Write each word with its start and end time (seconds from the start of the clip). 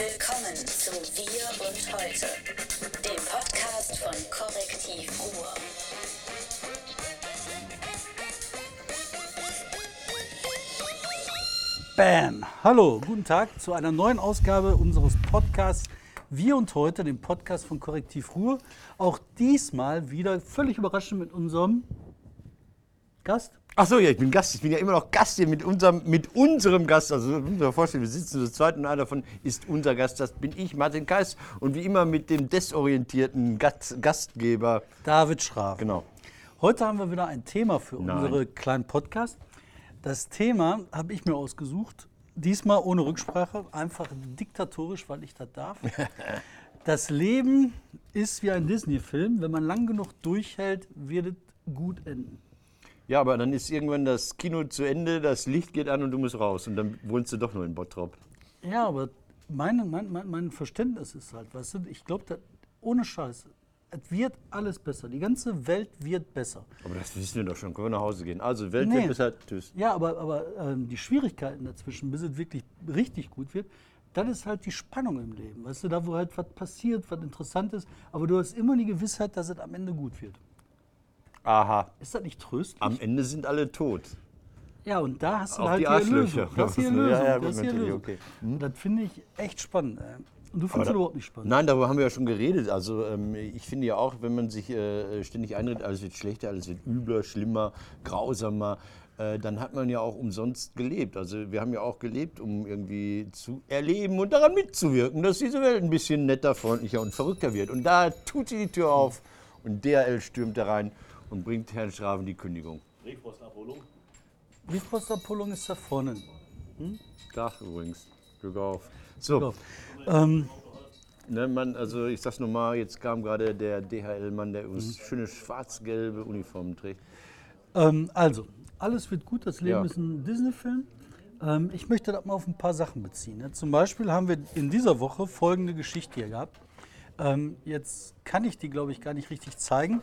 Willkommen 0.00 0.56
zu 0.56 0.92
Wir 0.92 1.68
und 1.68 1.92
Heute, 1.92 2.26
dem 3.04 3.22
Podcast 3.26 3.98
von 3.98 4.14
Korrektiv 4.30 5.10
Ruhr. 5.20 5.54
Bam! 11.98 12.46
Hallo, 12.64 13.02
guten 13.06 13.24
Tag 13.24 13.60
zu 13.60 13.74
einer 13.74 13.92
neuen 13.92 14.18
Ausgabe 14.18 14.74
unseres 14.74 15.18
Podcasts 15.30 15.90
Wir 16.30 16.56
und 16.56 16.74
Heute, 16.74 17.04
dem 17.04 17.20
Podcast 17.20 17.66
von 17.66 17.78
Korrektiv 17.78 18.34
Ruhr. 18.34 18.56
Auch 18.96 19.18
diesmal 19.38 20.10
wieder 20.10 20.40
völlig 20.40 20.78
überraschend 20.78 21.20
mit 21.20 21.30
unserem 21.30 21.84
Gast. 23.22 23.59
Ach 23.76 23.86
so, 23.86 23.98
ja, 23.98 24.10
ich 24.10 24.18
bin 24.18 24.30
Gast. 24.30 24.54
Ich 24.54 24.60
bin 24.60 24.72
ja 24.72 24.78
immer 24.78 24.92
noch 24.92 25.10
Gast 25.10 25.36
hier 25.36 25.46
mit 25.46 25.64
unserem, 25.64 26.02
mit 26.04 26.34
unserem 26.34 26.86
Gast. 26.86 27.12
Also, 27.12 27.40
muss 27.40 27.58
mir 27.58 27.72
vorstellen, 27.72 28.02
wir 28.02 28.08
sitzen 28.08 28.44
zu 28.44 28.52
zweit 28.52 28.76
und 28.76 28.84
einer 28.84 28.96
davon 28.96 29.24
ist 29.42 29.68
unser 29.68 29.94
Gast. 29.94 30.20
Das 30.20 30.32
bin 30.32 30.52
ich, 30.56 30.74
Martin 30.74 31.06
Kais. 31.06 31.36
Und 31.60 31.74
wie 31.74 31.84
immer 31.84 32.04
mit 32.04 32.30
dem 32.30 32.48
desorientierten 32.48 33.58
Gast, 33.58 34.02
Gastgeber. 34.02 34.82
David 35.04 35.42
Schraaf. 35.42 35.78
Genau. 35.78 36.04
Heute 36.60 36.84
haben 36.84 36.98
wir 36.98 37.10
wieder 37.10 37.26
ein 37.26 37.44
Thema 37.44 37.78
für 37.80 37.96
Nein. 37.96 38.18
unsere 38.18 38.46
kleinen 38.46 38.84
Podcast. 38.84 39.38
Das 40.02 40.28
Thema 40.28 40.80
habe 40.92 41.12
ich 41.12 41.24
mir 41.24 41.34
ausgesucht, 41.34 42.08
diesmal 42.34 42.80
ohne 42.82 43.02
Rücksprache, 43.02 43.64
einfach 43.72 44.08
diktatorisch, 44.12 45.08
weil 45.08 45.22
ich 45.24 45.34
das 45.34 45.50
darf. 45.52 45.78
Das 46.84 47.10
Leben 47.10 47.74
ist 48.14 48.42
wie 48.42 48.50
ein 48.50 48.66
Disney-Film. 48.66 49.42
Wenn 49.42 49.50
man 49.50 49.64
lang 49.64 49.86
genug 49.86 50.14
durchhält, 50.22 50.88
wird 50.94 51.26
es 51.26 51.34
gut 51.74 51.98
enden. 52.06 52.38
Ja, 53.10 53.20
aber 53.20 53.36
dann 53.36 53.52
ist 53.52 53.68
irgendwann 53.70 54.04
das 54.04 54.36
Kino 54.36 54.62
zu 54.62 54.84
Ende, 54.84 55.20
das 55.20 55.46
Licht 55.46 55.72
geht 55.72 55.88
an 55.88 56.04
und 56.04 56.12
du 56.12 56.18
musst 56.18 56.38
raus. 56.38 56.68
Und 56.68 56.76
dann 56.76 56.96
wohnst 57.02 57.32
du 57.32 57.38
doch 57.38 57.52
nur 57.52 57.64
in 57.64 57.74
Bottrop. 57.74 58.16
Ja, 58.62 58.86
aber 58.86 59.08
meine, 59.48 59.84
mein, 59.84 60.12
mein, 60.12 60.30
mein 60.30 60.50
Verständnis 60.52 61.16
ist 61.16 61.34
halt, 61.34 61.52
weißt 61.52 61.74
du, 61.74 61.78
ich 61.88 62.04
glaube, 62.04 62.38
ohne 62.80 63.04
Scheiß, 63.04 63.46
es 63.90 64.10
wird 64.12 64.34
alles 64.50 64.78
besser. 64.78 65.08
Die 65.08 65.18
ganze 65.18 65.66
Welt 65.66 65.90
wird 65.98 66.32
besser. 66.32 66.64
Aber 66.84 66.94
das 66.94 67.16
wissen 67.16 67.34
wir 67.34 67.42
doch 67.42 67.56
schon. 67.56 67.74
Können 67.74 67.86
wir 67.86 67.90
nach 67.98 68.00
Hause 68.00 68.22
gehen. 68.24 68.40
Also, 68.40 68.70
Welt 68.70 68.88
Nee. 68.88 68.98
wird 68.98 69.08
besser. 69.08 69.32
Tschüss. 69.44 69.72
Ja, 69.74 69.92
aber, 69.92 70.16
aber 70.16 70.44
ähm, 70.60 70.86
die 70.86 70.96
Schwierigkeiten 70.96 71.64
dazwischen, 71.64 72.12
bis 72.12 72.22
es 72.22 72.36
wirklich 72.36 72.62
richtig 72.86 73.28
gut 73.28 73.52
wird, 73.54 73.66
das 74.12 74.28
ist 74.28 74.46
halt 74.46 74.64
die 74.66 74.70
Spannung 74.70 75.20
im 75.20 75.32
Leben. 75.32 75.64
Weißt 75.64 75.82
du, 75.82 75.88
da 75.88 76.06
wo 76.06 76.14
halt 76.14 76.38
was 76.38 76.48
passiert, 76.50 77.10
was 77.10 77.20
interessant 77.20 77.72
ist, 77.72 77.88
aber 78.12 78.28
du 78.28 78.38
hast 78.38 78.56
immer 78.56 78.76
die 78.76 78.86
Gewissheit, 78.86 79.36
dass 79.36 79.48
es 79.48 79.58
am 79.58 79.74
Ende 79.74 79.92
gut 79.92 80.22
wird. 80.22 80.36
Aha. 81.44 81.90
Ist 82.00 82.14
das 82.14 82.22
nicht 82.22 82.40
tröstlich? 82.40 82.82
Am 82.82 82.98
Ende 83.00 83.24
sind 83.24 83.46
alle 83.46 83.70
tot. 83.72 84.02
ja, 84.84 84.98
und 85.00 85.22
da 85.22 85.40
hast 85.40 85.58
du 85.58 85.62
Auch 85.62 85.70
halt 85.70 85.80
die 85.80 85.84
die. 85.84 86.46
Das 86.56 86.70
ist 86.70 86.76
die 86.78 86.82
Ja, 86.82 86.88
Erlösung. 86.88 87.24
ja, 87.24 87.38
gut, 87.38 87.48
das 87.48 87.56
ist 87.58 87.72
die 87.72 87.92
okay. 87.92 88.18
Und 88.42 88.58
das 88.60 88.72
finde 88.78 89.02
ich 89.04 89.22
echt 89.36 89.60
spannend. 89.60 90.00
Ey. 90.00 90.16
Und 90.52 90.60
du 90.62 90.68
findest 90.68 90.90
da- 90.90 90.94
überhaupt 90.94 91.14
nicht 91.14 91.24
spannend. 91.26 91.48
Nein, 91.50 91.66
darüber 91.66 91.88
haben 91.88 91.96
wir 91.96 92.04
ja 92.04 92.10
schon 92.10 92.26
geredet. 92.26 92.68
Also 92.68 93.04
ähm, 93.06 93.34
ich 93.36 93.62
finde 93.66 93.86
ja 93.86 93.94
auch, 93.96 94.16
wenn 94.20 94.34
man 94.34 94.50
sich 94.50 94.68
äh, 94.70 95.22
ständig 95.24 95.54
einredet, 95.56 95.82
alles 95.82 96.02
wird 96.02 96.14
schlechter, 96.14 96.48
alles 96.48 96.68
wird 96.68 96.84
übler, 96.86 97.22
schlimmer, 97.22 97.72
grausamer, 98.04 98.78
äh, 99.18 99.38
dann 99.38 99.60
hat 99.60 99.74
man 99.74 99.88
ja 99.88 100.00
auch 100.00 100.16
umsonst 100.16 100.74
gelebt. 100.76 101.16
Also 101.16 101.52
wir 101.52 101.60
haben 101.60 101.72
ja 101.72 101.80
auch 101.82 102.00
gelebt, 102.00 102.40
um 102.40 102.66
irgendwie 102.66 103.28
zu 103.32 103.62
erleben 103.68 104.18
und 104.18 104.32
daran 104.32 104.54
mitzuwirken, 104.54 105.22
dass 105.22 105.38
diese 105.38 105.60
Welt 105.62 105.82
ein 105.84 105.90
bisschen 105.90 106.26
netter, 106.26 106.54
freundlicher 106.56 107.00
und 107.00 107.14
verrückter 107.14 107.54
wird. 107.54 107.70
Und 107.70 107.84
da 107.84 108.10
tut 108.10 108.48
sie 108.48 108.58
die 108.58 108.68
Tür 108.72 108.92
auf 108.92 109.22
und 109.62 109.84
DRL 109.84 110.20
stürmt 110.20 110.56
da 110.56 110.64
rein 110.64 110.90
und 111.30 111.44
bringt 111.44 111.72
Herrn 111.72 111.90
Schraven 111.90 112.26
die 112.26 112.34
Kündigung. 112.34 112.80
Briefpostabholung 114.66 115.52
ist 115.52 115.68
da 115.68 115.74
vorne. 115.74 116.16
Tag 117.34 117.60
übrigens. 117.60 118.06
Glück 118.40 118.56
auf. 118.56 118.88
So, 119.18 119.54
Ähm, 120.06 120.48
Ne, 121.28 121.46
man, 121.46 121.76
also 121.76 122.06
ich 122.06 122.20
sag's 122.20 122.40
nochmal, 122.40 122.76
jetzt 122.76 123.00
kam 123.00 123.22
gerade 123.22 123.54
der 123.54 123.80
DHL-Mann, 123.82 124.52
der 124.52 124.68
uns 124.68 124.98
Mhm. 124.98 125.02
schöne 125.04 125.26
schwarz-gelbe 125.28 126.24
Uniformen 126.24 126.74
trägt. 126.76 127.00
Ähm, 127.76 128.10
also, 128.14 128.46
alles 128.80 129.08
wird 129.12 129.24
gut. 129.26 129.46
Das 129.46 129.60
Leben 129.60 129.78
Ja. 129.78 129.84
ist 129.84 129.96
ein 129.96 130.24
Disney-Film. 130.24 130.88
Ähm, 131.40 131.70
ich 131.72 131.88
möchte 131.88 132.10
das 132.10 132.24
mal 132.24 132.34
auf 132.34 132.48
ein 132.48 132.54
paar 132.58 132.74
Sachen 132.74 133.04
beziehen. 133.04 133.38
Ne? 133.38 133.52
Zum 133.52 133.70
Beispiel 133.70 134.10
haben 134.10 134.26
wir 134.26 134.38
in 134.56 134.70
dieser 134.70 134.98
Woche 134.98 135.28
folgende 135.28 135.72
Geschichte 135.72 136.14
hier 136.16 136.30
gehabt. 136.30 136.58
Ähm, 137.20 137.56
jetzt 137.64 138.16
kann 138.24 138.42
ich 138.44 138.58
die, 138.58 138.68
glaube 138.68 138.90
ich, 138.90 139.00
gar 139.00 139.14
nicht 139.14 139.30
richtig 139.30 139.56
zeigen. 139.56 140.02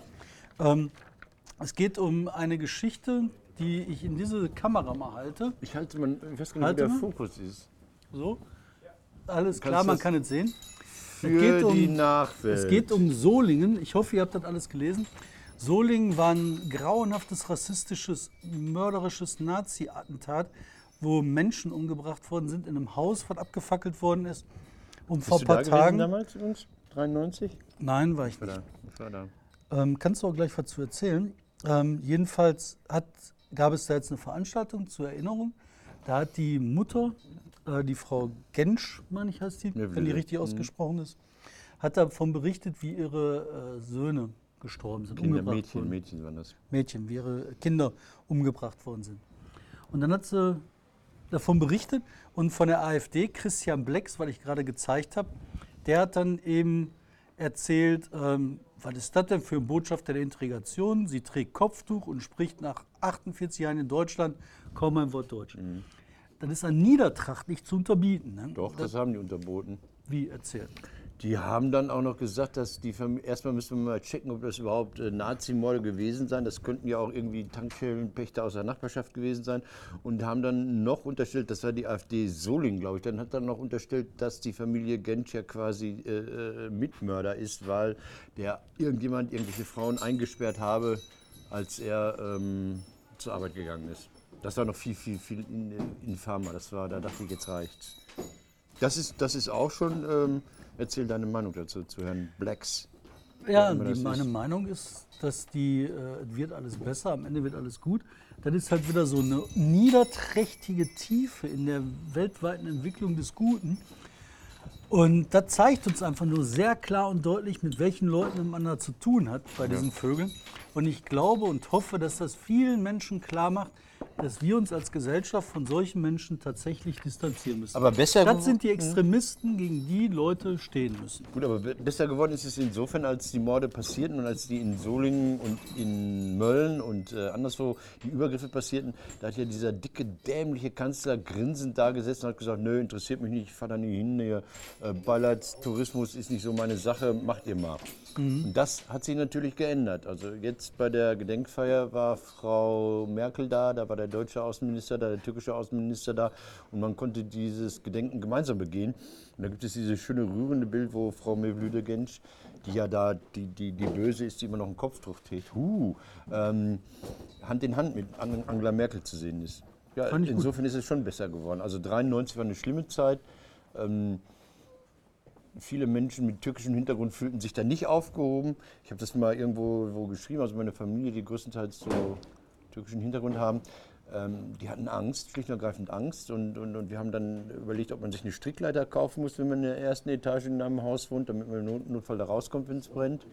Es 1.60 1.74
geht 1.74 1.98
um 1.98 2.28
eine 2.28 2.58
Geschichte, 2.58 3.30
die 3.60 3.82
ich 3.84 4.04
in 4.04 4.18
diese 4.18 4.50
Kamera 4.50 4.94
mal 4.94 5.14
halte. 5.14 5.54
Ich 5.62 5.76
halte 5.76 6.00
man, 6.00 6.18
ich 6.34 6.40
weiß 6.40 6.54
gar 6.54 6.60
nicht, 6.60 6.68
Halte 6.68 6.84
wo 6.84 6.88
der 6.88 6.88
mal. 6.90 7.00
Fokus 7.00 7.38
ist. 7.40 7.68
So. 8.12 8.38
Alles 9.26 9.60
Kannst 9.60 9.62
klar, 9.62 9.84
man 9.84 9.96
das- 9.96 10.04
kann 10.04 10.16
es 10.16 10.30
sehen. 10.30 10.54
Für 11.20 11.30
geht 11.40 11.64
um- 11.64 11.74
die 11.74 11.88
Nachwelt. 11.88 12.60
Es 12.60 12.68
geht 12.68 12.92
um 12.92 13.12
Solingen. 13.12 13.82
Ich 13.82 13.96
hoffe, 13.96 14.16
ihr 14.16 14.22
habt 14.22 14.36
das 14.36 14.44
alles 14.46 14.70
gelesen. 14.70 15.08
Solingen 15.58 16.16
war 16.16 16.36
ein 16.36 16.70
grauenhaftes, 16.70 17.50
rassistisches, 17.50 18.30
mörderisches 18.44 19.40
Nazi-Attentat, 19.40 20.52
wo 21.02 21.24
Menschen 21.24 21.72
umgebracht 21.72 22.30
worden 22.30 22.48
sind 22.50 22.68
in 22.68 22.78
einem 22.78 22.96
Haus, 22.96 23.26
was 23.28 23.38
abgefackelt 23.40 24.00
worden 24.04 24.26
ist. 24.28 24.46
Und 25.08 25.24
vor 25.26 25.38
ein 25.38 25.40
Bist 25.40 25.42
du 25.42 25.46
paar 25.48 25.56
da 25.56 25.62
gewesen 25.64 25.72
Tagen. 25.72 25.98
damals, 25.98 26.34
Jungs? 26.36 26.68
93? 26.94 27.58
Nein, 27.80 28.16
war 28.16 28.28
ich 28.28 28.40
nicht. 28.40 28.62
Ich 28.94 29.00
war 29.00 29.10
da. 29.10 29.28
Ähm, 29.72 29.98
kannst 29.98 30.22
du 30.22 30.28
auch 30.28 30.34
gleich 30.36 30.56
was 30.56 30.68
zu 30.68 30.82
erzählen. 30.82 31.34
Ähm, 31.66 32.00
jedenfalls 32.04 32.78
hat, 32.90 33.06
gab 33.54 33.74
es 33.74 33.88
da 33.88 33.96
jetzt 33.96 34.12
eine 34.12 34.18
Veranstaltung 34.18 34.88
zur 34.88 35.10
Erinnerung. 35.10 35.54
Da 36.06 36.20
hat 36.20 36.38
die 36.38 36.60
Mutter, 36.60 37.14
äh, 37.66 37.84
die 37.84 37.96
Frau 37.96 38.32
Gensch, 38.54 39.02
meine 39.10 39.30
ich 39.30 39.42
heißt 39.42 39.64
die, 39.64 39.76
wenn 39.76 40.06
die 40.06 40.12
richtig 40.12 40.38
ausgesprochen 40.38 41.00
ist, 41.00 41.18
hat 41.80 41.98
davon 41.98 42.34
berichtet, 42.34 42.76
wie 42.82 42.94
ihre 42.94 43.78
äh, 43.78 43.82
Söhne 43.82 44.30
gestorben 44.60 45.06
sind, 45.06 45.20
Kinder, 45.20 45.40
umgebracht 45.40 45.56
Mädchen, 45.56 45.82
wurden. 45.82 45.90
Mädchen 45.90 46.24
waren 46.24 46.36
das. 46.36 46.56
Mädchen, 46.72 47.10
wie 47.10 47.16
ihre 47.16 47.56
Kinder 47.62 47.94
umgebracht 48.28 48.86
worden 48.86 49.04
sind. 49.04 49.20
Und 49.92 50.02
dann 50.02 50.12
hat 50.12 50.26
sie 50.26 50.60
davon 51.30 51.60
berichtet 51.60 52.04
und 52.34 52.52
von 52.52 52.68
der 52.68 52.84
AfD, 52.84 53.28
Christian 53.28 53.86
Blecks, 53.86 54.20
weil 54.20 54.30
ich 54.30 54.42
gerade 54.42 54.64
gezeigt 54.64 55.18
habe, 55.18 55.30
der 55.86 56.02
hat 56.02 56.16
dann 56.16 56.40
eben 56.40 56.92
erzählt, 57.38 58.10
ähm, 58.14 58.60
was 58.82 58.96
ist 58.96 59.16
das 59.16 59.26
denn 59.28 59.42
für 59.42 59.56
ein 59.56 59.68
Botschafter 59.68 60.14
der 60.14 60.22
Integration? 60.22 61.08
Sie 61.08 61.22
trägt 61.22 61.54
Kopftuch 61.54 62.08
und 62.08 62.22
spricht 62.22 62.62
nach 62.62 62.84
48 63.02 63.60
Jahren 63.60 63.80
in 63.80 63.88
Deutschland 63.88 64.38
kaum 64.74 64.98
ein 64.98 65.14
Wort 65.14 65.32
Deutsch. 65.32 65.58
Das 66.40 66.50
ist 66.50 66.64
an 66.64 66.78
Niedertracht 66.78 67.48
nicht 67.48 67.66
zu 67.66 67.78
unterbieten. 67.78 68.36
Ne? 68.36 68.52
Doch, 68.54 68.76
das 68.76 68.94
haben 68.94 69.14
die 69.14 69.20
unterboten. 69.20 69.80
Wie 70.08 70.30
erzählt? 70.30 70.70
Die 71.22 71.40
haben 71.40 71.72
dann 71.72 71.90
auch 71.90 72.04
noch 72.04 72.18
gesagt, 72.18 72.58
dass 72.58 72.80
die 72.80 72.94
Familie, 72.94 73.28
erstmal 73.28 73.54
müssen 73.54 73.78
wir 73.80 73.92
mal 73.92 74.00
checken, 74.00 74.30
ob 74.30 74.42
das 74.42 74.60
überhaupt 74.60 75.00
äh, 75.00 75.10
Nazi-Morde 75.10 75.82
gewesen 75.82 76.28
sein. 76.28 76.46
Das 76.46 76.62
könnten 76.62 76.88
ja 76.88 77.00
auch 77.00 77.12
irgendwie 77.12 77.48
Tankstellenpächter 77.48 78.44
aus 78.44 78.54
der 78.54 78.64
Nachbarschaft 78.64 79.16
gewesen 79.16 79.44
sein. 79.44 79.64
Und 80.04 80.24
haben 80.24 80.44
dann 80.44 80.84
noch 80.84 81.06
unterstellt, 81.06 81.50
das 81.50 81.64
war 81.64 81.72
die 81.72 81.88
AfD 81.88 82.28
Solingen, 82.28 82.80
glaube 82.80 82.98
ich, 82.98 83.02
dann 83.02 83.20
hat 83.20 83.34
dann 83.34 83.46
noch 83.46 83.58
unterstellt, 83.58 84.10
dass 84.18 84.42
die 84.42 84.54
Familie 84.54 85.00
Gensch 85.00 85.34
ja 85.34 85.42
quasi 85.42 86.04
äh, 86.06 86.12
äh, 86.12 86.70
Mitmörder 86.70 87.36
ist, 87.36 87.68
weil 87.68 87.98
der 88.38 88.62
irgendjemand 88.78 89.34
irgendwelche 89.34 89.66
Frauen 89.66 89.98
eingesperrt 89.98 90.60
habe, 90.60 91.00
als 91.50 91.80
er 91.80 92.16
ähm, 92.20 92.84
zur 93.18 93.34
Arbeit 93.34 93.56
gegangen 93.56 93.90
ist. 93.90 94.08
Das 94.44 94.56
war 94.56 94.66
noch 94.66 94.76
viel, 94.76 94.94
viel, 94.94 95.18
viel 95.18 95.40
in, 95.50 95.74
infamer. 96.06 96.54
Das 96.54 96.72
war, 96.72 96.88
da 96.88 97.00
dachte 97.00 97.24
ich, 97.24 97.32
jetzt 97.32 97.48
reicht's. 97.48 97.96
Das 98.80 98.98
ist, 98.98 99.16
das 99.18 99.34
ist 99.34 99.50
auch 99.50 99.72
schon. 99.72 100.06
Ähm, 100.08 100.44
erzähl 100.78 101.08
deine 101.08 101.26
Meinung 101.26 101.54
dazu 101.54 101.84
zu 101.84 102.04
Herrn 102.04 102.30
Blacks. 102.38 102.88
Ja, 103.48 103.74
die, 103.74 104.02
meine 104.02 104.24
ist. 104.24 104.30
Meinung 104.30 104.68
ist, 104.68 105.08
dass 105.22 105.46
die, 105.48 105.84
äh, 105.84 106.24
es 106.24 106.36
wird 106.36 106.52
alles 106.52 106.78
besser, 106.78 107.14
am 107.14 107.26
Ende 107.26 107.44
wird 107.44 107.56
alles 107.56 107.80
gut. 107.80 108.02
Dann 108.44 108.54
ist 108.54 108.72
halt 108.72 108.88
wieder 108.88 109.06
so 109.06 109.20
eine 109.20 109.44
niederträchtige 109.56 110.88
Tiefe 110.96 111.48
in 111.48 111.66
der 111.66 111.82
weltweiten 112.14 112.68
Entwicklung 112.68 113.16
des 113.16 113.34
Guten. 113.34 113.78
Und 114.90 115.34
das 115.34 115.48
zeigt 115.48 115.88
uns 115.88 116.02
einfach 116.02 116.26
nur 116.26 116.46
sehr 116.46 116.76
klar 116.76 117.10
und 117.10 117.26
deutlich, 117.26 117.62
mit 117.62 117.78
welchen 117.78 118.08
Leuten 118.08 118.50
man 118.50 118.64
da 118.64 118.80
zu 118.80 118.94
tun 118.94 119.30
hat 119.30 119.42
bei 119.58 119.68
diesen 119.68 119.92
Vögeln. 119.92 120.32
Und 120.74 120.86
ich 120.86 121.04
glaube 121.04 121.46
und 121.46 121.72
hoffe, 121.72 122.00
dass 122.00 122.20
das 122.20 122.36
vielen 122.36 122.84
Menschen 122.84 123.20
klar 123.20 123.50
macht, 123.50 123.72
dass 124.18 124.42
wir 124.42 124.58
uns 124.58 124.74
als 124.74 124.92
Gesellschaft 124.92 125.48
von 125.50 125.66
solchen 125.66 126.02
Menschen 126.02 126.40
tatsächlich 126.40 127.00
distanzieren 127.00 127.60
müssen. 127.60 127.76
Aber 127.78 127.92
besser 127.92 128.26
das 128.26 128.46
sind 128.46 128.64
die 128.64 128.72
Extremisten, 128.72 129.58
gegen 129.58 129.88
die 129.88 130.08
Leute 130.08 130.58
stehen 130.58 130.96
müssen. 131.02 131.26
Gut, 131.34 131.44
aber 131.44 131.60
be- 131.60 131.76
besser 131.76 132.08
geworden 132.08 132.32
ist 132.32 132.44
es 132.44 132.58
insofern, 132.58 133.06
als 133.06 133.32
die 133.32 133.40
Morde 133.40 133.70
passierten 133.70 134.20
und 134.20 134.26
als 134.26 134.48
die 134.48 134.58
in 134.58 134.78
Solingen 134.78 135.40
und 135.40 135.60
in 135.78 136.38
Mölln 136.38 136.82
und 136.82 137.14
äh, 137.14 137.30
anderswo 137.30 137.78
die 138.04 138.10
Übergriffe 138.10 138.48
passierten. 138.48 138.94
Da 139.20 139.28
hat 139.28 139.38
ja 139.38 139.46
dieser 139.46 139.72
dicke, 139.72 140.04
dämliche 140.06 140.72
Kanzler 140.72 141.18
grinsend 141.18 141.78
da 141.78 141.92
gesessen 141.92 142.26
und 142.26 142.32
hat 142.32 142.38
gesagt, 142.40 142.62
nö, 142.62 142.80
interessiert 142.80 143.22
mich 143.22 143.32
nicht, 143.32 143.44
ich 143.50 143.54
fahre 143.54 143.74
da 143.74 143.78
nie 143.78 143.98
hin. 143.98 144.20
Hier, 144.20 144.44
äh, 144.82 144.94
Ballertourismus 144.94 146.16
ist 146.16 146.32
nicht 146.32 146.42
so 146.42 146.54
meine 146.54 146.78
Sache, 146.78 147.14
macht 147.14 147.46
ihr 147.46 147.56
mal. 147.56 147.78
Und 148.18 148.54
das 148.54 148.88
hat 148.90 149.04
sich 149.04 149.16
natürlich 149.16 149.56
geändert. 149.56 150.08
Also 150.08 150.34
jetzt 150.34 150.78
bei 150.78 150.90
der 150.90 151.16
Gedenkfeier 151.16 151.94
war 151.94 152.18
Frau 152.18 153.06
Merkel 153.06 153.48
da, 153.48 153.74
da 153.74 153.88
war 153.88 153.96
der 153.96 154.08
deutsche 154.08 154.42
Außenminister 154.42 154.98
da, 154.98 155.10
der 155.10 155.22
türkische 155.22 155.54
Außenminister 155.54 156.14
da 156.14 156.32
und 156.72 156.80
man 156.80 156.96
konnte 156.96 157.24
dieses 157.24 157.84
Gedenken 157.84 158.22
gemeinsam 158.22 158.58
begehen. 158.58 158.94
Und 159.38 159.44
da 159.44 159.50
gibt 159.50 159.64
es 159.64 159.74
dieses 159.74 160.00
schöne 160.00 160.24
rührende 160.24 160.66
Bild, 160.66 160.94
wo 160.94 161.12
Frau 161.12 161.36
Mevlüde 161.36 161.84
Genç, 161.84 162.22
die 162.66 162.72
ja 162.72 162.88
da 162.88 163.14
die, 163.14 163.46
die, 163.46 163.72
die 163.72 163.86
Böse 163.86 164.26
ist, 164.26 164.42
die 164.42 164.46
immer 164.46 164.58
noch 164.58 164.66
einen 164.66 164.78
Kopftuch 164.78 165.20
trägt, 165.20 165.54
huh, 165.54 165.96
ähm, 166.32 166.80
Hand 167.44 167.64
in 167.64 167.76
Hand 167.76 167.96
mit 167.96 168.08
Angela 168.18 168.72
Merkel 168.72 169.04
zu 169.04 169.16
sehen 169.16 169.44
ist. 169.44 169.64
Ja, 169.96 170.08
insofern 170.10 170.66
ist 170.66 170.76
es 170.76 170.86
schon 170.86 171.04
besser 171.04 171.28
geworden. 171.28 171.60
Also 171.60 171.80
93 171.80 172.38
war 172.38 172.46
eine 172.46 172.56
schlimme 172.56 172.88
Zeit. 172.88 173.20
Ähm, 173.76 174.20
viele 175.60 175.88
Menschen 175.88 176.26
mit 176.26 176.42
türkischem 176.42 176.74
Hintergrund 176.74 177.14
fühlten 177.14 177.40
sich 177.40 177.54
da 177.54 177.64
nicht 177.64 177.88
aufgehoben. 177.88 178.56
Ich 178.84 178.92
habe 178.92 179.00
das 179.00 179.16
mal 179.16 179.36
irgendwo 179.36 179.94
wo 179.94 180.08
geschrieben, 180.08 180.42
also 180.42 180.56
meine 180.56 180.72
Familie, 180.72 181.12
die 181.12 181.24
größtenteils 181.24 181.80
so 181.80 182.18
türkischen 182.72 183.02
Hintergrund 183.02 183.38
haben, 183.38 183.62
ähm, 184.14 184.54
die 184.60 184.70
hatten 184.70 184.88
Angst, 184.88 185.32
schlicht 185.32 185.50
und 185.50 185.56
ergreifend 185.56 185.90
Angst. 185.90 186.32
Und, 186.32 186.58
und, 186.58 186.76
und 186.76 186.90
wir 186.90 187.00
haben 187.00 187.12
dann 187.12 187.50
überlegt, 187.50 187.92
ob 187.92 188.02
man 188.02 188.12
sich 188.12 188.22
eine 188.22 188.32
Strickleiter 188.32 188.86
kaufen 188.86 189.22
muss, 189.22 189.38
wenn 189.40 189.50
man 189.50 189.60
in 189.60 189.64
der 189.64 189.78
ersten 189.78 190.10
Etage 190.10 190.46
in 190.46 190.62
einem 190.62 190.84
Haus 190.84 191.12
wohnt, 191.12 191.30
damit 191.30 191.48
man 191.48 191.68
im 191.68 191.92
Notfall 191.92 192.18
da 192.18 192.26
rauskommt, 192.26 192.70
wenn 192.70 192.78
es 192.78 192.88
brennt. 192.88 193.26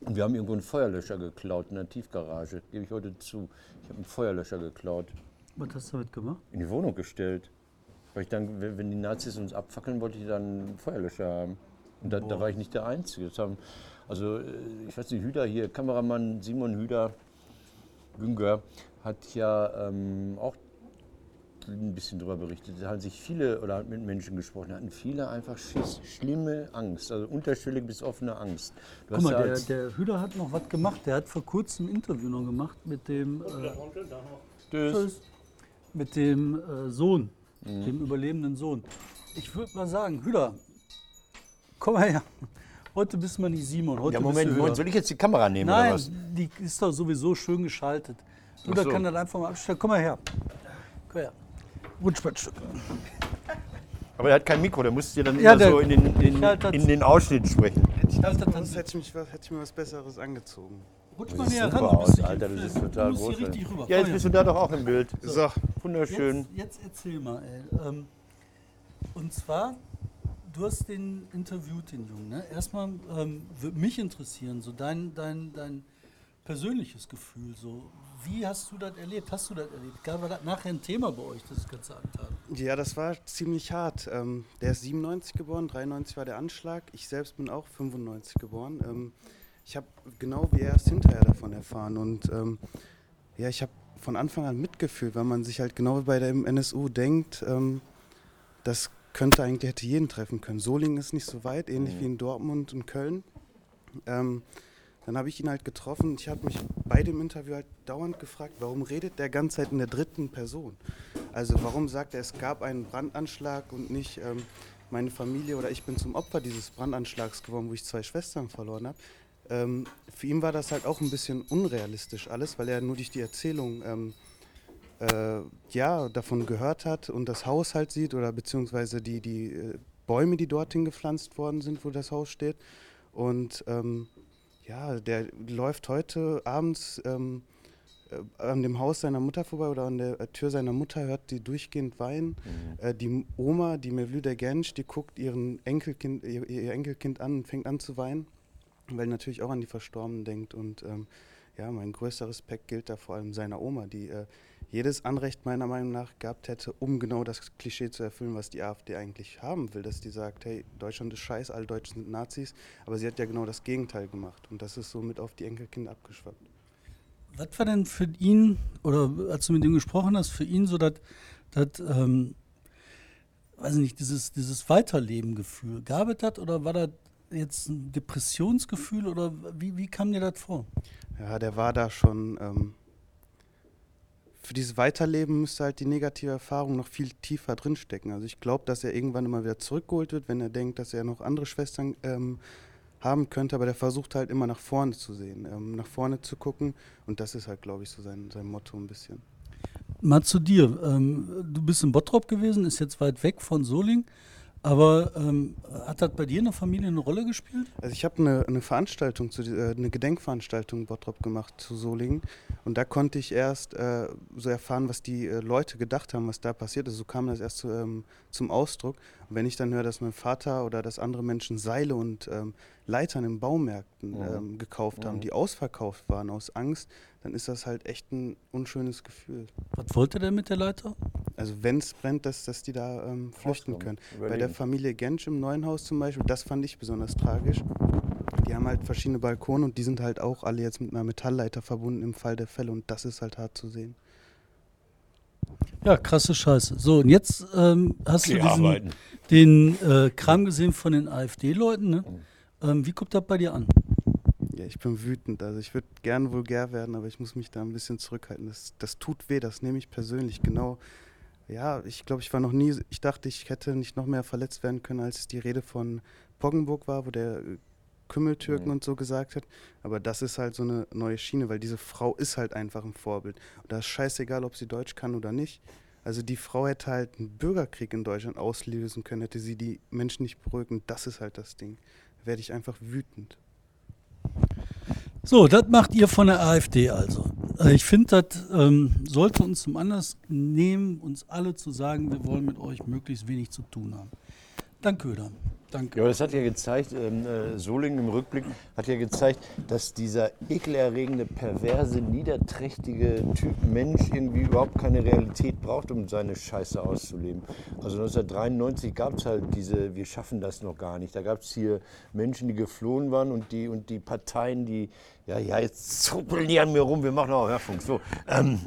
Und 0.00 0.16
wir 0.16 0.24
haben 0.24 0.34
irgendwo 0.34 0.52
einen 0.52 0.62
Feuerlöscher 0.62 1.16
geklaut 1.16 1.66
in 1.70 1.76
der 1.76 1.88
Tiefgarage, 1.88 2.62
gebe 2.72 2.84
ich 2.84 2.90
heute 2.90 3.16
zu. 3.18 3.48
Ich 3.82 3.88
habe 3.88 3.96
einen 3.96 4.04
Feuerlöscher 4.04 4.58
geklaut. 4.58 5.06
Was 5.56 5.74
hast 5.74 5.92
du 5.92 5.98
damit 5.98 6.12
gemacht? 6.12 6.40
In 6.50 6.60
die 6.60 6.68
Wohnung 6.68 6.94
gestellt. 6.94 7.50
Weil 8.14 8.24
ich 8.24 8.28
dann, 8.28 8.60
wenn 8.60 8.90
die 8.90 8.96
Nazis 8.96 9.36
uns 9.38 9.54
abfackeln, 9.54 10.00
wollte 10.00 10.18
ich 10.18 10.26
dann 10.26 10.74
Feuerlöscher 10.76 11.26
haben. 11.26 11.56
Und 12.02 12.12
da, 12.12 12.20
da 12.20 12.38
war 12.38 12.50
ich 12.50 12.56
nicht 12.56 12.74
der 12.74 12.86
Einzige. 12.86 13.30
Haben, 13.38 13.56
also, 14.08 14.38
äh, 14.38 14.44
ich 14.88 14.96
weiß 14.96 15.10
nicht, 15.10 15.22
Hüder 15.22 15.46
hier, 15.46 15.68
Kameramann 15.68 16.42
Simon 16.42 16.76
Hüder, 16.76 17.14
Günger, 18.18 18.62
hat 19.04 19.34
ja 19.34 19.88
ähm, 19.88 20.36
auch 20.38 20.54
ein 21.68 21.94
bisschen 21.94 22.18
darüber 22.18 22.36
berichtet. 22.36 22.74
Da 22.80 22.90
haben 22.90 23.00
sich 23.00 23.20
viele 23.20 23.60
oder 23.60 23.76
hat 23.76 23.88
mit 23.88 24.02
Menschen 24.02 24.36
gesprochen, 24.36 24.74
hatten 24.74 24.90
viele 24.90 25.28
einfach 25.28 25.56
Schiss, 25.56 26.00
schlimme 26.04 26.68
Angst, 26.72 27.12
also 27.12 27.26
unterschwellig 27.28 27.86
bis 27.86 28.02
offene 28.02 28.36
Angst. 28.36 28.74
Du 29.08 29.14
Guck 29.14 29.24
mal, 29.24 29.44
der, 29.44 29.60
der, 29.60 29.96
Hüder 29.96 30.20
hat 30.20 30.36
noch 30.36 30.52
was 30.52 30.68
gemacht. 30.68 31.00
Der 31.06 31.16
hat 31.16 31.28
vor 31.28 31.44
kurzem 31.44 31.86
ein 31.86 31.94
Interview 31.94 32.28
noch 32.28 32.44
gemacht 32.44 32.76
mit 32.84 33.06
dem, 33.08 33.42
äh, 33.42 33.70
Tschüss. 34.70 35.20
mit 35.94 36.16
dem 36.16 36.60
äh, 36.60 36.90
Sohn 36.90 37.30
mhm. 37.64 37.84
dem 37.84 38.00
überlebenden 38.00 38.56
Sohn. 38.56 38.84
Ich 39.34 39.54
würde 39.54 39.72
mal 39.74 39.86
sagen, 39.86 40.22
Hüder, 40.24 40.54
komm 41.78 41.94
mal 41.94 42.10
her. 42.10 42.22
Heute 42.94 43.16
bist 43.16 43.38
du 43.38 43.42
mal 43.42 43.48
nicht 43.48 43.66
Simon. 43.66 43.98
Heute 44.00 44.14
ja, 44.14 44.20
Moment, 44.20 44.56
Moment, 44.56 44.76
soll 44.76 44.86
ich 44.86 44.94
jetzt 44.94 45.08
die 45.08 45.16
Kamera 45.16 45.48
nehmen 45.48 45.70
Nein, 45.70 45.86
oder 45.86 45.94
was? 45.94 46.10
die 46.10 46.48
ist 46.60 46.80
doch 46.82 46.92
sowieso 46.92 47.34
schön 47.34 47.62
geschaltet. 47.62 48.16
Hüder 48.64 48.82
so. 48.82 48.90
kann 48.90 49.02
das 49.02 49.14
einfach 49.14 49.40
mal 49.40 49.48
abstellen. 49.48 49.78
Komm 49.78 49.90
mal 49.90 50.00
her. 50.00 50.18
Komm 51.08 51.22
her. 51.22 51.32
Rutschbandstück. 52.02 52.54
Aber 54.18 54.28
er 54.28 54.34
hat 54.34 54.46
kein 54.46 54.60
Mikro, 54.60 54.82
der 54.82 54.92
muss 54.92 55.14
dir 55.14 55.24
dann 55.24 55.40
ja, 55.40 55.54
immer 55.54 55.70
so 55.70 55.78
in 55.80 55.88
den, 55.88 56.20
in, 56.20 56.42
in 56.72 56.86
den 56.86 57.02
Ausschnitt 57.02 57.48
sprechen. 57.48 57.82
Hätte 57.96 58.08
ich, 58.12 58.20
das, 58.20 58.76
hätte, 58.76 58.88
ich 58.88 58.94
mich, 58.94 59.14
hätte 59.14 59.40
ich 59.42 59.50
mir 59.50 59.60
was 59.60 59.72
Besseres 59.72 60.18
angezogen. 60.18 60.82
Rutsch 61.18 61.34
mal 61.34 61.48
näher 61.48 61.72
ran. 61.72 61.84
Aus, 61.84 62.20
Alter, 62.20 62.48
du 62.48 62.58
siehst 62.58 62.78
total 62.78 63.12
groß. 63.12 63.38
Ja, 63.88 63.98
jetzt 63.98 64.12
bist 64.12 64.24
du 64.24 64.30
da 64.30 64.44
doch 64.44 64.56
auch 64.56 64.72
im 64.72 64.84
Bild. 64.84 65.10
So, 65.20 65.48
wunderschön. 65.82 66.46
Jetzt, 66.54 66.80
jetzt 66.80 66.80
erzähl 66.84 67.20
mal, 67.20 67.42
ey. 67.42 67.78
Ähm, 67.86 68.06
und 69.14 69.32
zwar, 69.32 69.76
du 70.52 70.64
hast 70.66 70.88
den 70.88 71.26
interviewt, 71.32 71.92
den 71.92 72.06
Jungen. 72.06 72.28
Ne? 72.28 72.44
Erstmal 72.50 72.88
ähm, 73.16 73.42
würde 73.60 73.78
mich 73.78 73.98
interessieren, 73.98 74.62
so 74.62 74.72
dein, 74.72 75.14
dein, 75.14 75.52
dein 75.52 75.84
persönliches 76.44 77.08
Gefühl. 77.08 77.54
So. 77.54 77.82
Wie 78.24 78.46
hast 78.46 78.70
du 78.70 78.78
das 78.78 78.96
erlebt? 78.96 79.30
Hast 79.30 79.50
du 79.50 79.54
das 79.54 79.70
erlebt? 79.70 80.02
Gab 80.04 80.22
es 80.22 80.44
nachher 80.44 80.70
ein 80.70 80.80
Thema 80.80 81.10
bei 81.12 81.22
euch, 81.22 81.42
das 81.48 81.68
ganze 81.68 81.96
Attentat? 81.96 82.30
Ja, 82.54 82.76
das 82.76 82.96
war 82.96 83.16
ziemlich 83.26 83.72
hart. 83.72 84.08
Ähm, 84.10 84.44
der 84.60 84.72
ist 84.72 84.82
97 84.82 85.34
geboren, 85.34 85.68
93 85.68 86.16
war 86.16 86.24
der 86.24 86.36
Anschlag. 86.36 86.84
Ich 86.92 87.08
selbst 87.08 87.36
bin 87.36 87.50
auch 87.50 87.66
95 87.66 88.34
geboren. 88.34 88.80
Ähm, 88.84 89.12
ich 89.64 89.76
habe 89.76 89.86
genau 90.18 90.48
wie 90.52 90.60
erst 90.60 90.88
hinterher 90.88 91.24
davon 91.24 91.52
erfahren 91.52 91.96
und 91.96 92.30
ähm, 92.32 92.58
ja, 93.36 93.48
ich 93.48 93.62
habe 93.62 93.72
von 94.00 94.16
Anfang 94.16 94.46
an 94.46 94.60
mitgefühlt, 94.60 95.14
weil 95.14 95.24
man 95.24 95.44
sich 95.44 95.60
halt 95.60 95.76
genau 95.76 96.00
wie 96.00 96.04
bei 96.04 96.18
dem 96.18 96.44
NSU 96.44 96.88
denkt, 96.88 97.44
ähm, 97.46 97.80
das 98.64 98.90
könnte 99.12 99.42
eigentlich, 99.42 99.70
hätte 99.70 99.86
jeden 99.86 100.08
treffen 100.08 100.40
können. 100.40 100.58
Solingen 100.58 100.98
ist 100.98 101.12
nicht 101.12 101.26
so 101.26 101.44
weit, 101.44 101.68
ähnlich 101.68 101.94
mhm. 101.96 102.00
wie 102.00 102.04
in 102.06 102.18
Dortmund 102.18 102.72
und 102.72 102.86
Köln. 102.86 103.22
Ähm, 104.06 104.42
dann 105.04 105.16
habe 105.16 105.28
ich 105.28 105.40
ihn 105.40 105.48
halt 105.48 105.64
getroffen. 105.64 106.16
Ich 106.18 106.28
habe 106.28 106.44
mich 106.46 106.58
bei 106.84 107.02
dem 107.02 107.20
Interview 107.20 107.54
halt 107.54 107.66
dauernd 107.86 108.18
gefragt, 108.18 108.54
warum 108.60 108.82
redet 108.82 109.18
der 109.18 109.28
ganze 109.28 109.56
Zeit 109.56 109.72
in 109.72 109.78
der 109.78 109.86
dritten 109.86 110.30
Person? 110.30 110.76
Also 111.32 111.54
warum 111.62 111.88
sagt 111.88 112.14
er, 112.14 112.20
es 112.20 112.32
gab 112.32 112.62
einen 112.62 112.84
Brandanschlag 112.84 113.72
und 113.72 113.90
nicht 113.90 114.18
ähm, 114.18 114.42
meine 114.90 115.10
Familie 115.10 115.56
oder 115.56 115.70
ich 115.70 115.82
bin 115.82 115.96
zum 115.96 116.14
Opfer 116.14 116.40
dieses 116.40 116.70
Brandanschlags 116.70 117.42
geworden, 117.42 117.68
wo 117.68 117.74
ich 117.74 117.84
zwei 117.84 118.02
Schwestern 118.02 118.48
verloren 118.48 118.86
habe 118.86 118.98
ähm, 119.52 119.86
für 120.14 120.26
ihn 120.26 120.42
war 120.42 120.52
das 120.52 120.72
halt 120.72 120.86
auch 120.86 121.00
ein 121.00 121.10
bisschen 121.10 121.42
unrealistisch 121.42 122.28
alles, 122.28 122.58
weil 122.58 122.68
er 122.68 122.80
nur 122.80 122.96
durch 122.96 123.10
die 123.10 123.20
Erzählung 123.20 123.82
ähm, 123.84 124.14
äh, 125.00 125.40
ja, 125.70 126.08
davon 126.08 126.46
gehört 126.46 126.84
hat 126.84 127.10
und 127.10 127.28
das 127.28 127.44
Haus 127.44 127.74
halt 127.74 127.90
sieht 127.90 128.14
oder 128.14 128.32
beziehungsweise 128.32 129.02
die, 129.02 129.20
die 129.20 129.52
äh, 129.52 129.78
Bäume, 130.06 130.36
die 130.36 130.46
dorthin 130.46 130.84
gepflanzt 130.84 131.38
worden 131.38 131.60
sind, 131.60 131.84
wo 131.84 131.90
das 131.90 132.10
Haus 132.10 132.28
steht. 132.28 132.56
Und 133.12 133.64
ähm, 133.66 134.08
ja, 134.66 135.00
der 135.00 135.26
läuft 135.48 135.88
heute 135.88 136.40
abends 136.44 137.02
ähm, 137.04 137.42
äh, 138.10 138.42
an 138.42 138.62
dem 138.62 138.78
Haus 138.78 139.00
seiner 139.00 139.20
Mutter 139.20 139.44
vorbei 139.44 139.68
oder 139.68 139.84
an 139.84 139.98
der 139.98 140.32
Tür 140.32 140.50
seiner 140.50 140.72
Mutter, 140.72 141.02
hört 141.02 141.30
die 141.30 141.40
durchgehend 141.40 141.98
weinen. 141.98 142.28
Mhm. 142.28 142.78
Äh, 142.78 142.94
die 142.94 143.26
Oma, 143.36 143.76
die 143.76 143.90
Mevlüder 143.90 144.34
Gensch, 144.34 144.72
die 144.74 144.84
guckt 144.84 145.18
ihren 145.18 145.64
Enkelkind, 145.66 146.24
ihr, 146.24 146.48
ihr 146.48 146.72
Enkelkind 146.72 147.20
an 147.20 147.38
und 147.38 147.48
fängt 147.48 147.66
an 147.66 147.80
zu 147.80 147.96
weinen 147.96 148.26
weil 148.96 149.06
natürlich 149.06 149.42
auch 149.42 149.50
an 149.50 149.60
die 149.60 149.66
Verstorbenen 149.66 150.24
denkt. 150.24 150.54
Und 150.54 150.82
ähm, 150.82 151.06
ja, 151.56 151.70
mein 151.70 151.92
größter 151.92 152.28
Respekt 152.28 152.68
gilt 152.68 152.88
da 152.88 152.96
vor 152.96 153.16
allem 153.16 153.32
seiner 153.32 153.60
Oma, 153.60 153.86
die 153.86 154.08
äh, 154.08 154.26
jedes 154.72 155.04
Anrecht 155.04 155.44
meiner 155.44 155.66
Meinung 155.66 155.92
nach 155.92 156.18
gehabt 156.18 156.48
hätte, 156.48 156.72
um 156.72 156.98
genau 156.98 157.24
das 157.24 157.56
Klischee 157.58 157.90
zu 157.90 158.02
erfüllen, 158.02 158.34
was 158.34 158.48
die 158.48 158.62
AfD 158.62 158.96
eigentlich 158.96 159.42
haben 159.42 159.72
will, 159.74 159.82
dass 159.82 160.00
die 160.00 160.08
sagt, 160.08 160.46
hey, 160.46 160.64
Deutschland 160.78 161.12
ist 161.12 161.20
scheiß, 161.20 161.50
alle 161.50 161.66
Deutschen 161.66 162.02
sind 162.02 162.10
Nazis, 162.10 162.54
aber 162.86 162.96
sie 162.96 163.06
hat 163.06 163.18
ja 163.18 163.26
genau 163.26 163.44
das 163.44 163.64
Gegenteil 163.64 164.08
gemacht 164.08 164.48
und 164.50 164.62
das 164.62 164.78
ist 164.78 164.90
somit 164.90 165.20
auf 165.20 165.34
die 165.34 165.44
Enkelkinder 165.44 165.90
abgeschwappt. 165.90 166.40
Was 167.36 167.58
war 167.58 167.66
denn 167.66 167.84
für 167.84 168.08
ihn, 168.18 168.58
oder 168.82 169.10
als 169.30 169.46
du 169.46 169.52
mit 169.52 169.64
ihm 169.64 169.74
gesprochen 169.74 170.16
hast, 170.16 170.30
für 170.30 170.44
ihn 170.44 170.66
so 170.66 170.78
das, 170.78 170.94
ähm, 171.80 172.34
weiß 173.58 173.74
nicht, 173.74 174.00
dieses, 174.00 174.32
dieses 174.32 174.68
Weiterleben-Gefühl? 174.70 175.82
Gab 175.82 176.08
es 176.08 176.16
das 176.16 176.38
oder 176.38 176.64
war 176.64 176.72
das 176.72 176.90
jetzt 177.32 177.68
ein 177.68 177.92
Depressionsgefühl 177.92 179.06
oder 179.06 179.32
wie, 179.58 179.76
wie 179.76 179.86
kam 179.86 180.12
dir 180.12 180.20
das 180.20 180.38
vor? 180.38 180.66
Ja, 181.18 181.38
der 181.38 181.56
war 181.56 181.72
da 181.72 181.90
schon. 181.90 182.38
Ähm, 182.40 182.74
für 184.42 184.54
dieses 184.54 184.76
Weiterleben 184.76 185.40
müsste 185.40 185.64
halt 185.64 185.78
die 185.78 185.86
negative 185.86 186.32
Erfahrung 186.32 186.76
noch 186.76 186.88
viel 186.88 187.10
tiefer 187.22 187.54
drinstecken. 187.54 188.10
Also 188.10 188.26
ich 188.26 188.40
glaube, 188.40 188.64
dass 188.66 188.82
er 188.82 188.94
irgendwann 188.94 189.24
immer 189.24 189.44
wieder 189.44 189.58
zurückgeholt 189.58 190.12
wird, 190.12 190.28
wenn 190.28 190.40
er 190.40 190.48
denkt, 190.48 190.80
dass 190.80 190.92
er 190.92 191.04
noch 191.04 191.20
andere 191.20 191.46
Schwestern 191.46 191.94
ähm, 192.02 192.40
haben 193.00 193.30
könnte, 193.30 193.56
aber 193.56 193.66
der 193.66 193.74
versucht 193.74 194.14
halt 194.14 194.30
immer 194.30 194.46
nach 194.46 194.58
vorne 194.58 194.92
zu 194.92 195.14
sehen, 195.14 195.46
ähm, 195.50 195.76
nach 195.76 195.86
vorne 195.86 196.20
zu 196.20 196.36
gucken 196.36 196.74
und 197.06 197.20
das 197.20 197.34
ist 197.34 197.48
halt, 197.48 197.62
glaube 197.62 197.84
ich, 197.84 197.90
so 197.90 198.02
sein, 198.02 198.30
sein 198.32 198.46
Motto 198.46 198.76
ein 198.76 198.86
bisschen. 198.86 199.22
Mal 200.00 200.22
zu 200.22 200.40
dir. 200.40 200.80
Ähm, 200.82 201.44
du 201.52 201.62
bist 201.62 201.84
in 201.84 201.92
Bottrop 201.92 202.26
gewesen, 202.26 202.64
ist 202.64 202.80
jetzt 202.80 203.00
weit 203.00 203.22
weg 203.22 203.40
von 203.40 203.64
Soling. 203.64 204.04
Aber 204.64 205.10
ähm, 205.16 205.56
hat 205.86 206.02
das 206.02 206.10
bei 206.10 206.24
dir 206.24 206.38
in 206.38 206.44
der 206.44 206.52
Familie 206.52 206.86
eine 206.86 207.00
Rolle 207.00 207.24
gespielt? 207.24 207.66
Also 207.80 207.92
ich 207.92 208.04
habe 208.04 208.18
eine, 208.18 208.46
eine 208.46 208.60
Veranstaltung, 208.60 209.30
zu, 209.30 209.42
äh, 209.42 209.74
eine 209.76 209.90
Gedenkveranstaltung 209.90 210.80
in 210.80 210.86
Bottrop 210.86 211.20
gemacht 211.20 211.54
zu 211.56 211.74
Solingen 211.74 212.22
und 212.64 212.78
da 212.78 212.84
konnte 212.84 213.18
ich 213.18 213.32
erst 213.32 213.74
äh, 213.74 214.08
so 214.36 214.48
erfahren, 214.48 214.88
was 214.88 215.02
die 215.02 215.26
äh, 215.26 215.40
Leute 215.40 215.78
gedacht 215.78 216.14
haben, 216.14 216.28
was 216.28 216.40
da 216.40 216.52
passiert 216.52 216.86
ist. 216.86 216.96
So 216.96 217.04
kam 217.04 217.26
das 217.26 217.40
erst 217.40 217.58
zu, 217.58 217.70
ähm, 217.70 218.04
zum 218.30 218.52
Ausdruck. 218.52 218.96
Und 219.28 219.36
wenn 219.36 219.46
ich 219.46 219.56
dann 219.56 219.74
höre, 219.74 219.82
dass 219.82 220.00
mein 220.00 220.12
Vater 220.12 220.64
oder 220.64 220.80
dass 220.80 221.00
andere 221.00 221.24
Menschen 221.24 221.58
Seile 221.58 221.96
und 221.96 222.28
ähm, 222.32 222.54
Leitern 222.86 223.24
in 223.24 223.40
Baumärkten 223.40 224.10
mhm. 224.10 224.22
ähm, 224.22 224.58
gekauft 224.58 225.04
haben, 225.04 225.16
mhm. 225.16 225.22
die 225.22 225.32
ausverkauft 225.32 226.04
waren 226.08 226.30
aus 226.30 226.54
Angst, 226.54 226.88
dann 227.24 227.34
ist 227.34 227.48
das 227.48 227.66
halt 227.66 227.86
echt 227.86 228.12
ein 228.12 228.36
unschönes 228.52 229.02
Gefühl. 229.02 229.48
Was 229.76 229.86
wollte 229.94 230.20
der 230.20 230.30
mit 230.30 230.48
der 230.48 230.56
Leiter? 230.56 230.94
Also 231.42 231.56
wenn 231.60 231.78
es 231.78 231.92
brennt, 231.92 232.24
dass, 232.24 232.44
dass 232.44 232.62
die 232.62 232.72
da 232.72 233.04
ähm, 233.04 233.32
flüchten 233.32 233.76
können. 233.80 233.98
Überleben. 234.12 234.32
Bei 234.32 234.38
der 234.38 234.48
Familie 234.48 234.94
Gensch 234.94 235.26
im 235.26 235.40
neuen 235.40 235.66
Haus 235.66 235.82
zum 235.82 235.98
Beispiel, 235.98 236.22
das 236.24 236.44
fand 236.44 236.64
ich 236.64 236.78
besonders 236.78 237.16
tragisch. 237.16 237.64
Die 238.46 238.54
haben 238.54 238.68
halt 238.68 238.84
verschiedene 238.84 239.18
Balkone 239.18 239.64
und 239.64 239.76
die 239.76 239.82
sind 239.82 239.98
halt 239.98 240.20
auch 240.20 240.44
alle 240.44 240.62
jetzt 240.62 240.80
mit 240.80 240.92
einer 240.92 241.02
Metallleiter 241.02 241.60
verbunden 241.60 242.04
im 242.04 242.14
Fall 242.14 242.36
der 242.36 242.46
Fälle 242.46 242.70
und 242.70 242.84
das 242.86 243.04
ist 243.04 243.22
halt 243.22 243.38
hart 243.38 243.58
zu 243.58 243.66
sehen. 243.66 243.96
Ja, 245.84 245.96
krasse 245.96 246.32
Scheiße. 246.32 246.78
So, 246.78 247.00
und 247.00 247.08
jetzt 247.08 247.44
ähm, 247.56 247.96
hast 248.06 248.28
die 248.28 248.34
du 248.34 248.42
diesen, 248.42 248.90
den 249.32 249.82
äh, 249.82 250.10
Kram 250.10 250.44
gesehen 250.44 250.72
von 250.72 250.92
den 250.92 251.08
AfD-Leuten. 251.08 251.90
Ne? 251.90 252.04
Ähm, 252.62 252.86
wie 252.86 252.92
kommt 252.92 253.14
das 253.14 253.26
bei 253.26 253.36
dir 253.36 253.52
an? 253.52 253.66
Ja, 254.54 254.64
ich 254.64 254.78
bin 254.78 255.02
wütend. 255.02 255.42
Also 255.42 255.58
ich 255.58 255.74
würde 255.74 255.88
gern 256.02 256.30
vulgär 256.30 256.70
werden, 256.70 256.94
aber 256.94 257.08
ich 257.08 257.18
muss 257.18 257.34
mich 257.34 257.50
da 257.50 257.62
ein 257.62 257.72
bisschen 257.72 257.98
zurückhalten. 257.98 258.46
Das, 258.46 258.74
das 258.78 259.00
tut 259.00 259.28
weh, 259.28 259.40
das 259.40 259.60
nehme 259.62 259.78
ich 259.78 259.90
persönlich. 259.90 260.40
Genau. 260.40 260.78
Ja, 261.48 261.82
ich 261.84 262.04
glaube, 262.04 262.22
ich 262.22 262.32
war 262.32 262.40
noch 262.40 262.52
nie, 262.52 262.74
ich 262.90 263.00
dachte, 263.00 263.28
ich 263.28 263.48
hätte 263.50 263.74
nicht 263.74 263.96
noch 263.96 264.06
mehr 264.06 264.22
verletzt 264.22 264.62
werden 264.62 264.82
können, 264.82 265.00
als 265.00 265.26
die 265.28 265.38
Rede 265.38 265.60
von 265.62 266.00
Poggenburg 266.38 266.88
war, 266.88 267.06
wo 267.06 267.10
der 267.10 267.38
äh, 267.38 267.58
Kümmeltürken 268.08 268.66
Mhm. 268.66 268.72
und 268.72 268.84
so 268.84 268.94
gesagt 268.96 269.36
hat. 269.36 269.44
Aber 269.82 270.00
das 270.00 270.22
ist 270.22 270.38
halt 270.38 270.54
so 270.54 270.62
eine 270.62 270.86
neue 270.92 271.18
Schiene, 271.18 271.48
weil 271.48 271.58
diese 271.58 271.78
Frau 271.78 272.14
ist 272.16 272.36
halt 272.36 272.54
einfach 272.54 272.84
ein 272.84 272.94
Vorbild. 272.94 273.36
Und 273.62 273.72
da 273.72 273.78
ist 273.78 273.86
scheißegal, 273.86 274.44
ob 274.44 274.56
sie 274.56 274.66
Deutsch 274.66 274.94
kann 274.94 275.14
oder 275.14 275.32
nicht. 275.32 275.60
Also 276.04 276.22
die 276.22 276.36
Frau 276.36 276.66
hätte 276.66 276.90
halt 276.90 277.18
einen 277.18 277.30
Bürgerkrieg 277.30 277.92
in 277.94 278.02
Deutschland 278.04 278.36
auslösen 278.36 279.04
können, 279.04 279.22
hätte 279.22 279.38
sie 279.38 279.56
die 279.56 279.78
Menschen 279.90 280.24
nicht 280.24 280.40
beruhigt. 280.42 280.70
Und 280.70 280.82
das 280.88 281.06
ist 281.06 281.20
halt 281.20 281.38
das 281.38 281.56
Ding. 281.56 281.78
Da 282.20 282.26
werde 282.26 282.40
ich 282.40 282.52
einfach 282.52 282.76
wütend. 282.80 283.36
So, 285.22 285.46
das 285.46 285.68
macht 285.68 285.94
ihr 285.94 286.08
von 286.08 286.26
der 286.26 286.40
AfD 286.40 286.90
also. 286.90 287.30
Äh, 287.58 287.74
Ich 287.74 287.84
finde, 287.84 288.22
das 288.22 288.44
ähm, 288.52 288.94
sollte 289.08 289.42
uns 289.42 289.62
zum 289.62 289.76
Anlass 289.76 290.16
nehmen, 290.28 290.98
uns 291.00 291.28
alle 291.28 291.54
zu 291.54 291.70
sagen, 291.70 292.10
wir 292.10 292.24
wollen 292.24 292.44
mit 292.44 292.58
euch 292.58 292.86
möglichst 292.86 293.28
wenig 293.28 293.50
zu 293.50 293.62
tun 293.62 293.94
haben. 293.94 294.10
Danke, 294.80 295.08
Köder. 295.08 295.30
Danke. 295.72 296.00
Ja, 296.00 296.06
das 296.06 296.20
hat 296.20 296.34
ja 296.34 296.42
gezeigt, 296.42 296.92
ähm, 296.92 297.26
äh, 297.26 297.58
Solingen 297.58 298.00
im 298.00 298.08
Rückblick 298.10 298.44
hat 298.76 298.86
ja 298.88 298.96
gezeigt, 298.96 299.38
dass 299.68 299.94
dieser 299.94 300.30
ekelerregende, 300.50 301.24
perverse, 301.24 301.98
niederträchtige 302.02 303.24
Typ 303.34 303.54
Mensch 303.64 304.10
irgendwie 304.12 304.42
überhaupt 304.42 304.78
keine 304.78 305.02
Realität 305.02 305.62
braucht, 305.62 305.90
um 305.90 306.08
seine 306.08 306.36
Scheiße 306.36 306.82
auszuleben. 306.82 307.42
Also 307.76 307.96
1993 308.02 308.94
gab 308.94 309.14
es 309.14 309.24
halt 309.24 309.44
diese, 309.56 309.94
wir 309.94 310.04
schaffen 310.04 310.42
das 310.42 310.62
noch 310.62 310.76
gar 310.76 310.98
nicht. 310.98 311.16
Da 311.16 311.22
gab 311.22 311.40
es 311.40 311.54
hier 311.54 311.80
Menschen, 312.12 312.48
die 312.48 312.54
geflohen 312.54 313.10
waren 313.10 313.32
und 313.32 313.50
die, 313.50 313.66
und 313.68 313.88
die 313.88 313.98
Parteien, 313.98 314.66
die, 314.66 314.90
ja, 315.26 315.38
ja, 315.38 315.58
jetzt 315.58 316.02
zuppeln 316.02 316.48
die 316.48 316.60
an 316.60 316.72
mir 316.72 316.82
rum, 316.82 317.02
wir 317.02 317.12
machen 317.12 317.32
auch 317.32 317.48
Hörfunk. 317.48 317.80
So, 317.80 318.02
ähm, 318.28 318.60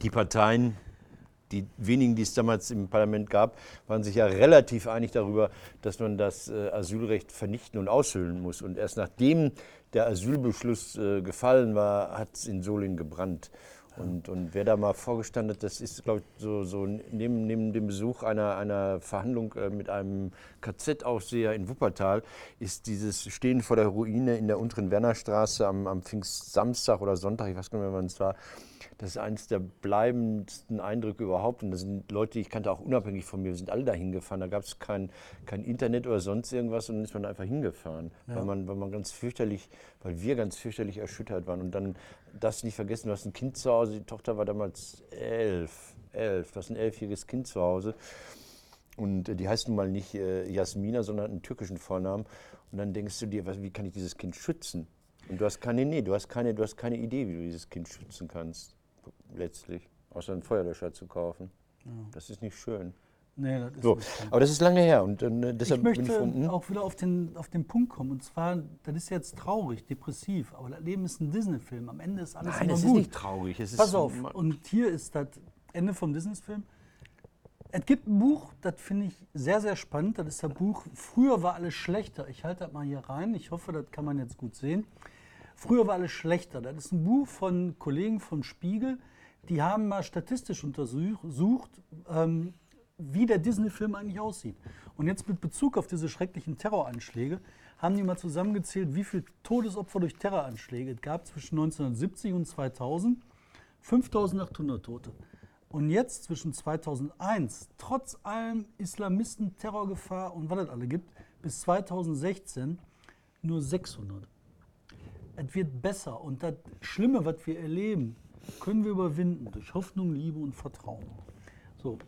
die 0.00 0.10
Parteien, 0.10 0.76
die 1.52 1.66
wenigen, 1.76 2.14
die 2.16 2.22
es 2.22 2.34
damals 2.34 2.70
im 2.70 2.88
Parlament 2.88 3.30
gab, 3.30 3.56
waren 3.86 4.02
sich 4.02 4.16
ja 4.16 4.26
relativ 4.26 4.86
einig 4.86 5.10
darüber, 5.10 5.50
dass 5.82 5.98
man 5.98 6.18
das 6.18 6.48
äh, 6.48 6.70
Asylrecht 6.70 7.32
vernichten 7.32 7.78
und 7.78 7.88
aushöhlen 7.88 8.40
muss. 8.40 8.62
Und 8.62 8.78
erst 8.78 8.96
nachdem 8.96 9.52
der 9.92 10.06
Asylbeschluss 10.06 10.96
äh, 10.96 11.22
gefallen 11.22 11.74
war, 11.74 12.16
hat 12.18 12.28
es 12.34 12.46
in 12.46 12.62
Solingen 12.62 12.96
gebrannt. 12.96 13.50
Und, 13.96 14.28
und 14.28 14.54
wer 14.54 14.64
da 14.64 14.76
mal 14.76 14.94
vorgestanden 14.94 15.54
hat, 15.54 15.62
das 15.62 15.80
ist, 15.80 16.04
glaube 16.04 16.20
ich, 16.20 16.24
so, 16.40 16.64
so 16.64 16.86
neben, 16.86 17.46
neben 17.46 17.72
dem 17.72 17.88
Besuch 17.88 18.22
einer, 18.22 18.56
einer 18.56 19.00
Verhandlung 19.00 19.52
äh, 19.54 19.68
mit 19.68 19.90
einem 19.90 20.32
KZ-Aufseher 20.60 21.54
in 21.54 21.68
Wuppertal, 21.68 22.22
ist 22.60 22.86
dieses 22.86 23.24
Stehen 23.24 23.62
vor 23.62 23.76
der 23.76 23.88
Ruine 23.88 24.38
in 24.38 24.46
der 24.46 24.58
unteren 24.58 24.90
Wernerstraße 24.90 25.66
am, 25.66 25.86
am 25.86 26.02
Pfingstsamstag 26.02 27.00
oder 27.00 27.16
Sonntag, 27.16 27.48
ich 27.50 27.56
weiß 27.56 27.70
gar 27.70 27.78
nicht 27.78 27.88
mehr, 27.88 27.96
wann 27.96 28.06
es 28.06 28.20
war, 28.20 28.36
das 29.00 29.10
ist 29.10 29.16
eines 29.16 29.46
der 29.46 29.60
bleibendsten 29.60 30.78
Eindrücke 30.78 31.24
überhaupt. 31.24 31.62
Und 31.62 31.70
das 31.70 31.80
sind 31.80 32.12
Leute, 32.12 32.34
die 32.34 32.40
ich 32.40 32.50
kannte, 32.50 32.70
auch 32.70 32.80
unabhängig 32.80 33.24
von 33.24 33.40
mir, 33.40 33.48
wir 33.48 33.56
sind 33.56 33.70
alle 33.70 33.82
da 33.82 33.94
hingefahren. 33.94 34.42
Da 34.42 34.46
gab 34.46 34.62
es 34.62 34.78
kein, 34.78 35.10
kein 35.46 35.64
Internet 35.64 36.06
oder 36.06 36.20
sonst 36.20 36.52
irgendwas 36.52 36.90
und 36.90 36.96
dann 36.96 37.04
ist 37.04 37.14
man 37.14 37.24
einfach 37.24 37.44
hingefahren. 37.44 38.10
Weil, 38.26 38.44
man, 38.44 38.68
weil 38.68 38.76
man 38.76 38.92
ganz 38.92 39.10
fürchterlich, 39.10 39.70
weil 40.02 40.20
wir 40.20 40.36
ganz 40.36 40.58
fürchterlich 40.58 40.98
erschüttert 40.98 41.46
waren. 41.46 41.62
Und 41.62 41.70
dann 41.70 41.96
das 42.38 42.62
nicht 42.62 42.74
vergessen, 42.74 43.06
du 43.06 43.12
hast 43.12 43.24
ein 43.24 43.32
Kind 43.32 43.56
zu 43.56 43.70
Hause, 43.70 43.94
die 43.94 44.04
Tochter 44.04 44.36
war 44.36 44.44
damals 44.44 45.02
elf, 45.12 45.94
elf, 46.12 46.52
du 46.52 46.56
hast 46.58 46.68
ein 46.68 46.76
elfjähriges 46.76 47.26
Kind 47.26 47.46
zu 47.46 47.62
Hause. 47.62 47.94
Und 48.98 49.30
äh, 49.30 49.34
die 49.34 49.48
heißt 49.48 49.68
nun 49.68 49.78
mal 49.78 49.88
nicht 49.88 50.14
äh, 50.14 50.46
Jasmina, 50.46 51.02
sondern 51.02 51.30
einen 51.30 51.42
türkischen 51.42 51.78
Vornamen. 51.78 52.26
Und 52.70 52.76
dann 52.76 52.92
denkst 52.92 53.18
du 53.18 53.24
dir, 53.24 53.46
was, 53.46 53.62
wie 53.62 53.70
kann 53.70 53.86
ich 53.86 53.94
dieses 53.94 54.18
Kind 54.18 54.36
schützen? 54.36 54.86
Und 55.30 55.40
du 55.40 55.46
hast 55.46 55.58
keine, 55.60 55.86
nee, 55.86 56.02
du 56.02 56.12
hast 56.12 56.28
keine, 56.28 56.52
du 56.52 56.62
hast 56.62 56.76
keine 56.76 56.98
Idee, 56.98 57.26
wie 57.28 57.34
du 57.34 57.42
dieses 57.44 57.70
Kind 57.70 57.88
schützen 57.88 58.28
kannst, 58.28 58.74
letztlich. 59.34 59.88
Außer 60.10 60.32
einen 60.32 60.42
Feuerlöscher 60.42 60.92
zu 60.92 61.06
kaufen. 61.06 61.50
Das 62.12 62.30
ist 62.30 62.42
nicht 62.42 62.56
schön. 62.56 62.92
Nee, 63.36 63.58
das 63.58 63.72
ist 63.74 63.82
So, 63.82 63.98
schön. 64.00 64.28
aber 64.30 64.40
das 64.40 64.50
ist 64.50 64.60
lange 64.60 64.80
her 64.80 65.02
und 65.02 65.22
äh, 65.22 65.28
Ich 65.52 65.56
deshalb 65.58 65.82
bin 65.82 65.90
möchte 65.90 66.02
ich 66.04 66.18
von, 66.18 66.34
hm? 66.34 66.50
auch 66.50 66.68
wieder 66.68 66.82
auf 66.82 66.94
den, 66.96 67.36
auf 67.36 67.48
den 67.48 67.64
Punkt 67.64 67.88
kommen. 67.90 68.10
Und 68.10 68.22
zwar, 68.22 68.58
das 68.82 68.94
ist 68.96 69.08
jetzt 69.08 69.38
traurig, 69.38 69.86
depressiv, 69.86 70.52
aber 70.54 70.68
das 70.70 70.80
Leben 70.80 71.04
ist 71.04 71.20
ein 71.20 71.30
Disney-Film. 71.30 71.88
Am 71.88 72.00
Ende 72.00 72.22
ist 72.22 72.36
alles 72.36 72.54
Nein, 72.56 72.64
immer 72.68 72.74
ist 72.74 72.84
gut. 72.84 72.96
nicht 72.98 73.12
traurig. 73.12 73.58
Es 73.60 73.72
ist 73.72 73.78
Pass 73.78 73.94
auf, 73.94 74.12
und 74.34 74.66
hier 74.66 74.88
ist 74.88 75.14
das 75.14 75.28
Ende 75.72 75.94
vom 75.94 76.12
Disney-Film. 76.12 76.64
Es 77.72 77.86
gibt 77.86 78.08
ein 78.08 78.18
Buch, 78.18 78.52
das 78.60 78.74
finde 78.78 79.06
ich 79.06 79.26
sehr, 79.32 79.60
sehr 79.60 79.76
spannend. 79.76 80.18
Das 80.18 80.26
ist 80.26 80.42
das 80.42 80.52
Buch 80.52 80.84
Früher 80.92 81.42
war 81.42 81.54
alles 81.54 81.72
schlechter. 81.74 82.28
Ich 82.28 82.44
halte 82.44 82.64
das 82.64 82.72
mal 82.72 82.84
hier 82.84 82.98
rein. 82.98 83.34
Ich 83.34 83.52
hoffe, 83.52 83.70
das 83.72 83.90
kann 83.92 84.04
man 84.04 84.18
jetzt 84.18 84.36
gut 84.36 84.56
sehen. 84.56 84.86
Früher 85.60 85.86
war 85.86 85.96
alles 85.96 86.10
schlechter. 86.10 86.62
Das 86.62 86.86
ist 86.86 86.92
ein 86.92 87.04
Buch 87.04 87.28
von 87.28 87.78
Kollegen 87.78 88.18
von 88.18 88.42
Spiegel. 88.42 88.98
Die 89.50 89.60
haben 89.60 89.88
mal 89.88 90.02
statistisch 90.02 90.64
untersucht, 90.64 91.70
ähm, 92.08 92.54
wie 92.96 93.26
der 93.26 93.36
Disney-Film 93.36 93.94
eigentlich 93.94 94.18
aussieht. 94.18 94.56
Und 94.96 95.06
jetzt 95.06 95.28
mit 95.28 95.42
Bezug 95.42 95.76
auf 95.76 95.86
diese 95.86 96.08
schrecklichen 96.08 96.56
Terroranschläge 96.56 97.42
haben 97.76 97.94
die 97.94 98.02
mal 98.02 98.16
zusammengezählt, 98.16 98.94
wie 98.94 99.04
viele 99.04 99.24
Todesopfer 99.42 100.00
durch 100.00 100.14
Terroranschläge 100.14 100.92
es 100.92 101.02
gab 101.02 101.26
zwischen 101.26 101.58
1970 101.58 102.32
und 102.32 102.46
2000. 102.46 103.22
5800 103.82 104.82
Tote. 104.82 105.12
Und 105.68 105.90
jetzt 105.90 106.24
zwischen 106.24 106.54
2001, 106.54 107.68
trotz 107.76 108.16
allem 108.22 108.64
Islamisten, 108.78 109.54
Terrorgefahr 109.58 110.34
und 110.34 110.48
was 110.48 110.60
es 110.60 110.70
alle 110.70 110.88
gibt, 110.88 111.10
bis 111.42 111.60
2016 111.60 112.78
nur 113.42 113.60
600. 113.60 114.26
Es 115.42 115.54
wird 115.54 115.80
besser 115.80 116.20
und 116.20 116.42
das 116.42 116.54
Schlimme, 116.82 117.24
was 117.24 117.36
wir 117.46 117.58
erleben, 117.58 118.14
können 118.60 118.84
wir 118.84 118.90
überwinden 118.90 119.50
durch 119.50 119.72
Hoffnung, 119.72 120.12
Liebe 120.12 120.38
und 120.38 120.54
Vertrauen. 120.54 121.06
So, 121.82 121.98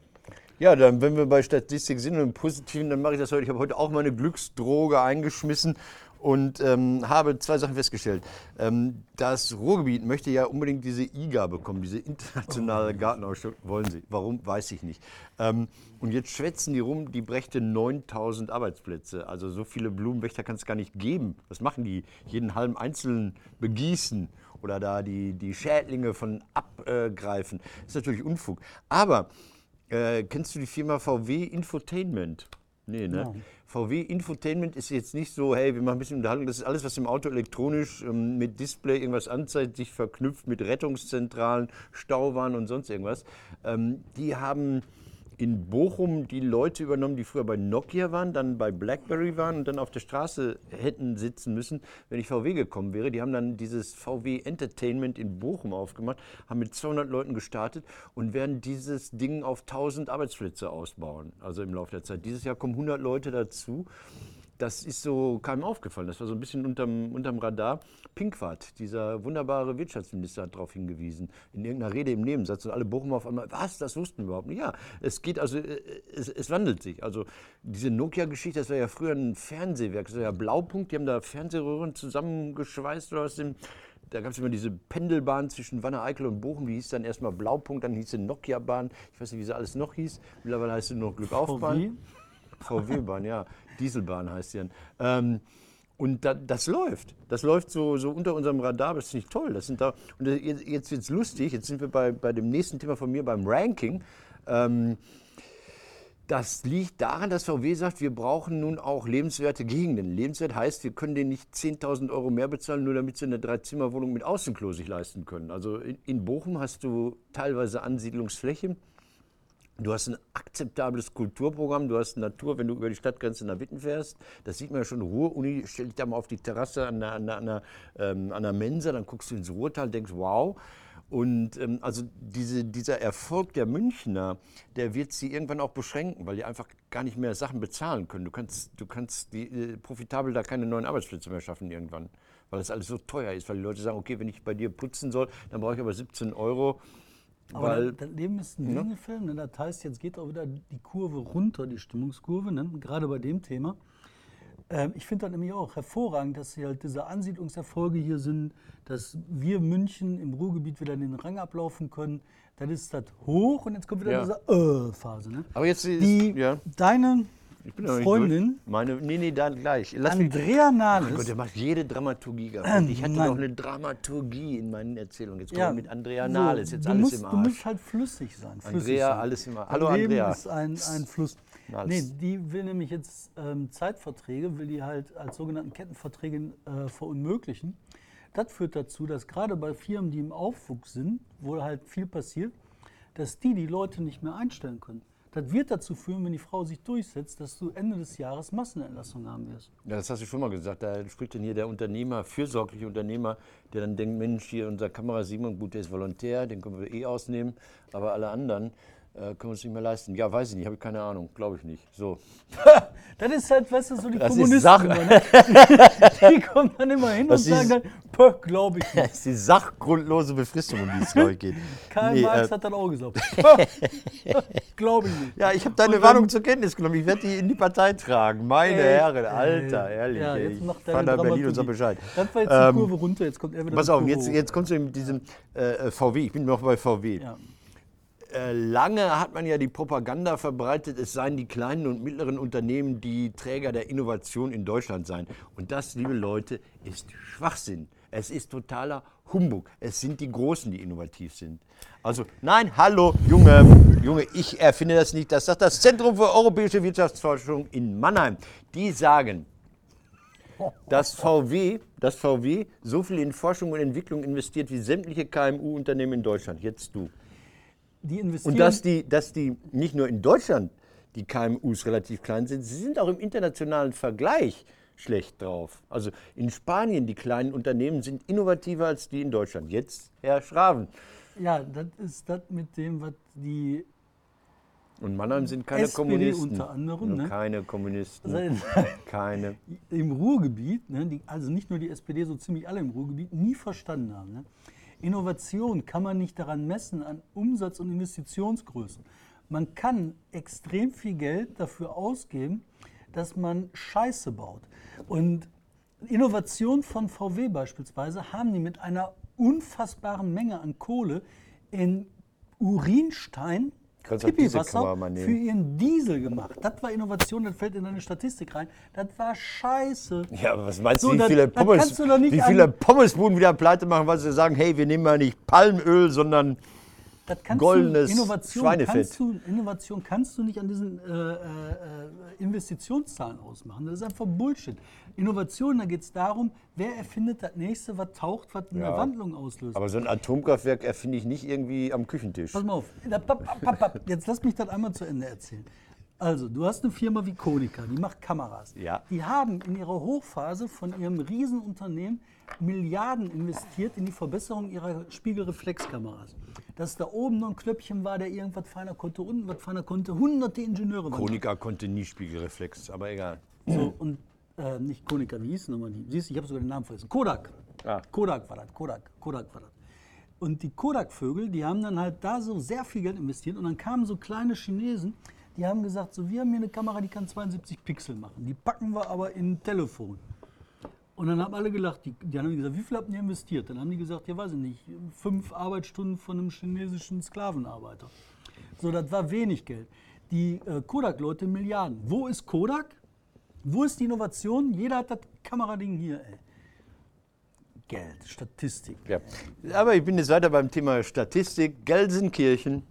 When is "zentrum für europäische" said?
255.80-256.82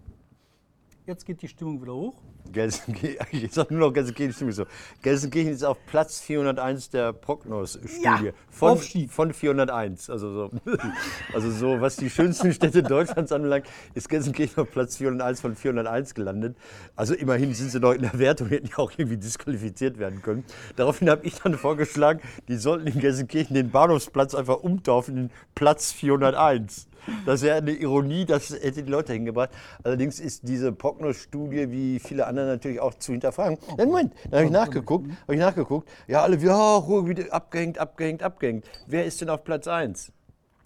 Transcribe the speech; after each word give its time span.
Jetzt 1.07 1.25
geht 1.25 1.41
die 1.41 1.47
Stimmung 1.47 1.81
wieder 1.81 1.93
hoch. 1.93 2.21
Gelsenkirchen, 2.51 3.25
ich 3.31 3.53
sag 3.53 3.71
nur 3.71 3.79
noch 3.79 3.93
Gelsenkirchen, 3.93 4.33
stimmt 4.33 4.53
so. 4.53 4.65
Gelsenkirchen 5.01 5.53
ist 5.53 5.63
auf 5.63 5.77
Platz 5.85 6.19
401 6.21 6.89
der 6.89 7.13
Prognos-Studie. 7.13 8.03
Ja, 8.03 8.21
von, 8.49 8.77
von 8.77 9.33
401. 9.33 10.09
Also 10.09 10.31
so, 10.33 10.51
also 11.33 11.51
so, 11.51 11.81
was 11.81 11.95
die 11.95 12.09
schönsten 12.09 12.53
Städte 12.53 12.83
Deutschlands 12.91 13.31
anbelangt, 13.31 13.65
ist 13.93 14.09
Gelsenkirchen 14.09 14.63
auf 14.63 14.71
Platz 14.71 14.97
401 14.97 15.41
von 15.41 15.55
401 15.55 16.13
gelandet. 16.13 16.55
Also 16.95 17.13
immerhin 17.13 17.53
sind 17.53 17.71
sie 17.71 17.79
noch 17.79 17.93
in 17.93 18.01
der 18.01 18.17
Wertung, 18.19 18.49
hätten 18.49 18.67
ja 18.67 18.77
auch 18.77 18.91
irgendwie 18.95 19.17
disqualifiziert 19.17 19.97
werden 19.97 20.21
können. 20.21 20.43
Daraufhin 20.75 21.09
habe 21.09 21.25
ich 21.25 21.35
dann 21.35 21.57
vorgeschlagen, 21.57 22.21
die 22.47 22.57
sollten 22.57 22.87
in 22.87 22.99
Gelsenkirchen 22.99 23.55
den 23.55 23.71
Bahnhofsplatz 23.71 24.35
einfach 24.35 24.57
umtaufen 24.57 25.17
in 25.17 25.29
Platz 25.55 25.91
401. 25.91 26.87
Das 27.25 27.41
wäre 27.41 27.57
eine 27.57 27.71
Ironie, 27.71 28.25
das 28.25 28.51
hätte 28.51 28.83
die 28.83 28.91
Leute 28.91 29.13
hingebracht. 29.13 29.49
Allerdings 29.83 30.19
ist 30.19 30.47
diese 30.47 30.71
Prognos-Studie 30.71 31.71
wie 31.71 31.99
viele 31.99 32.27
andere 32.27 32.47
natürlich 32.47 32.79
auch 32.79 32.93
zu 32.95 33.11
hinterfragen. 33.11 33.57
Ja, 33.77 33.85
Moment, 33.85 34.13
da 34.29 34.37
habe 34.37 34.45
ich 34.45 34.51
nachgeguckt, 34.51 35.09
habe 35.23 35.33
ich 35.33 35.39
nachgeguckt. 35.39 35.89
Ja, 36.07 36.23
alle, 36.23 36.37
ja, 36.37 36.75
Ruhe, 36.75 37.07
wieder 37.07 37.31
abgehängt, 37.33 37.77
abgehängt, 37.77 38.23
abgehängt. 38.23 38.65
Wer 38.87 39.05
ist 39.05 39.21
denn 39.21 39.29
auf 39.29 39.43
Platz 39.43 39.67
1? 39.67 40.11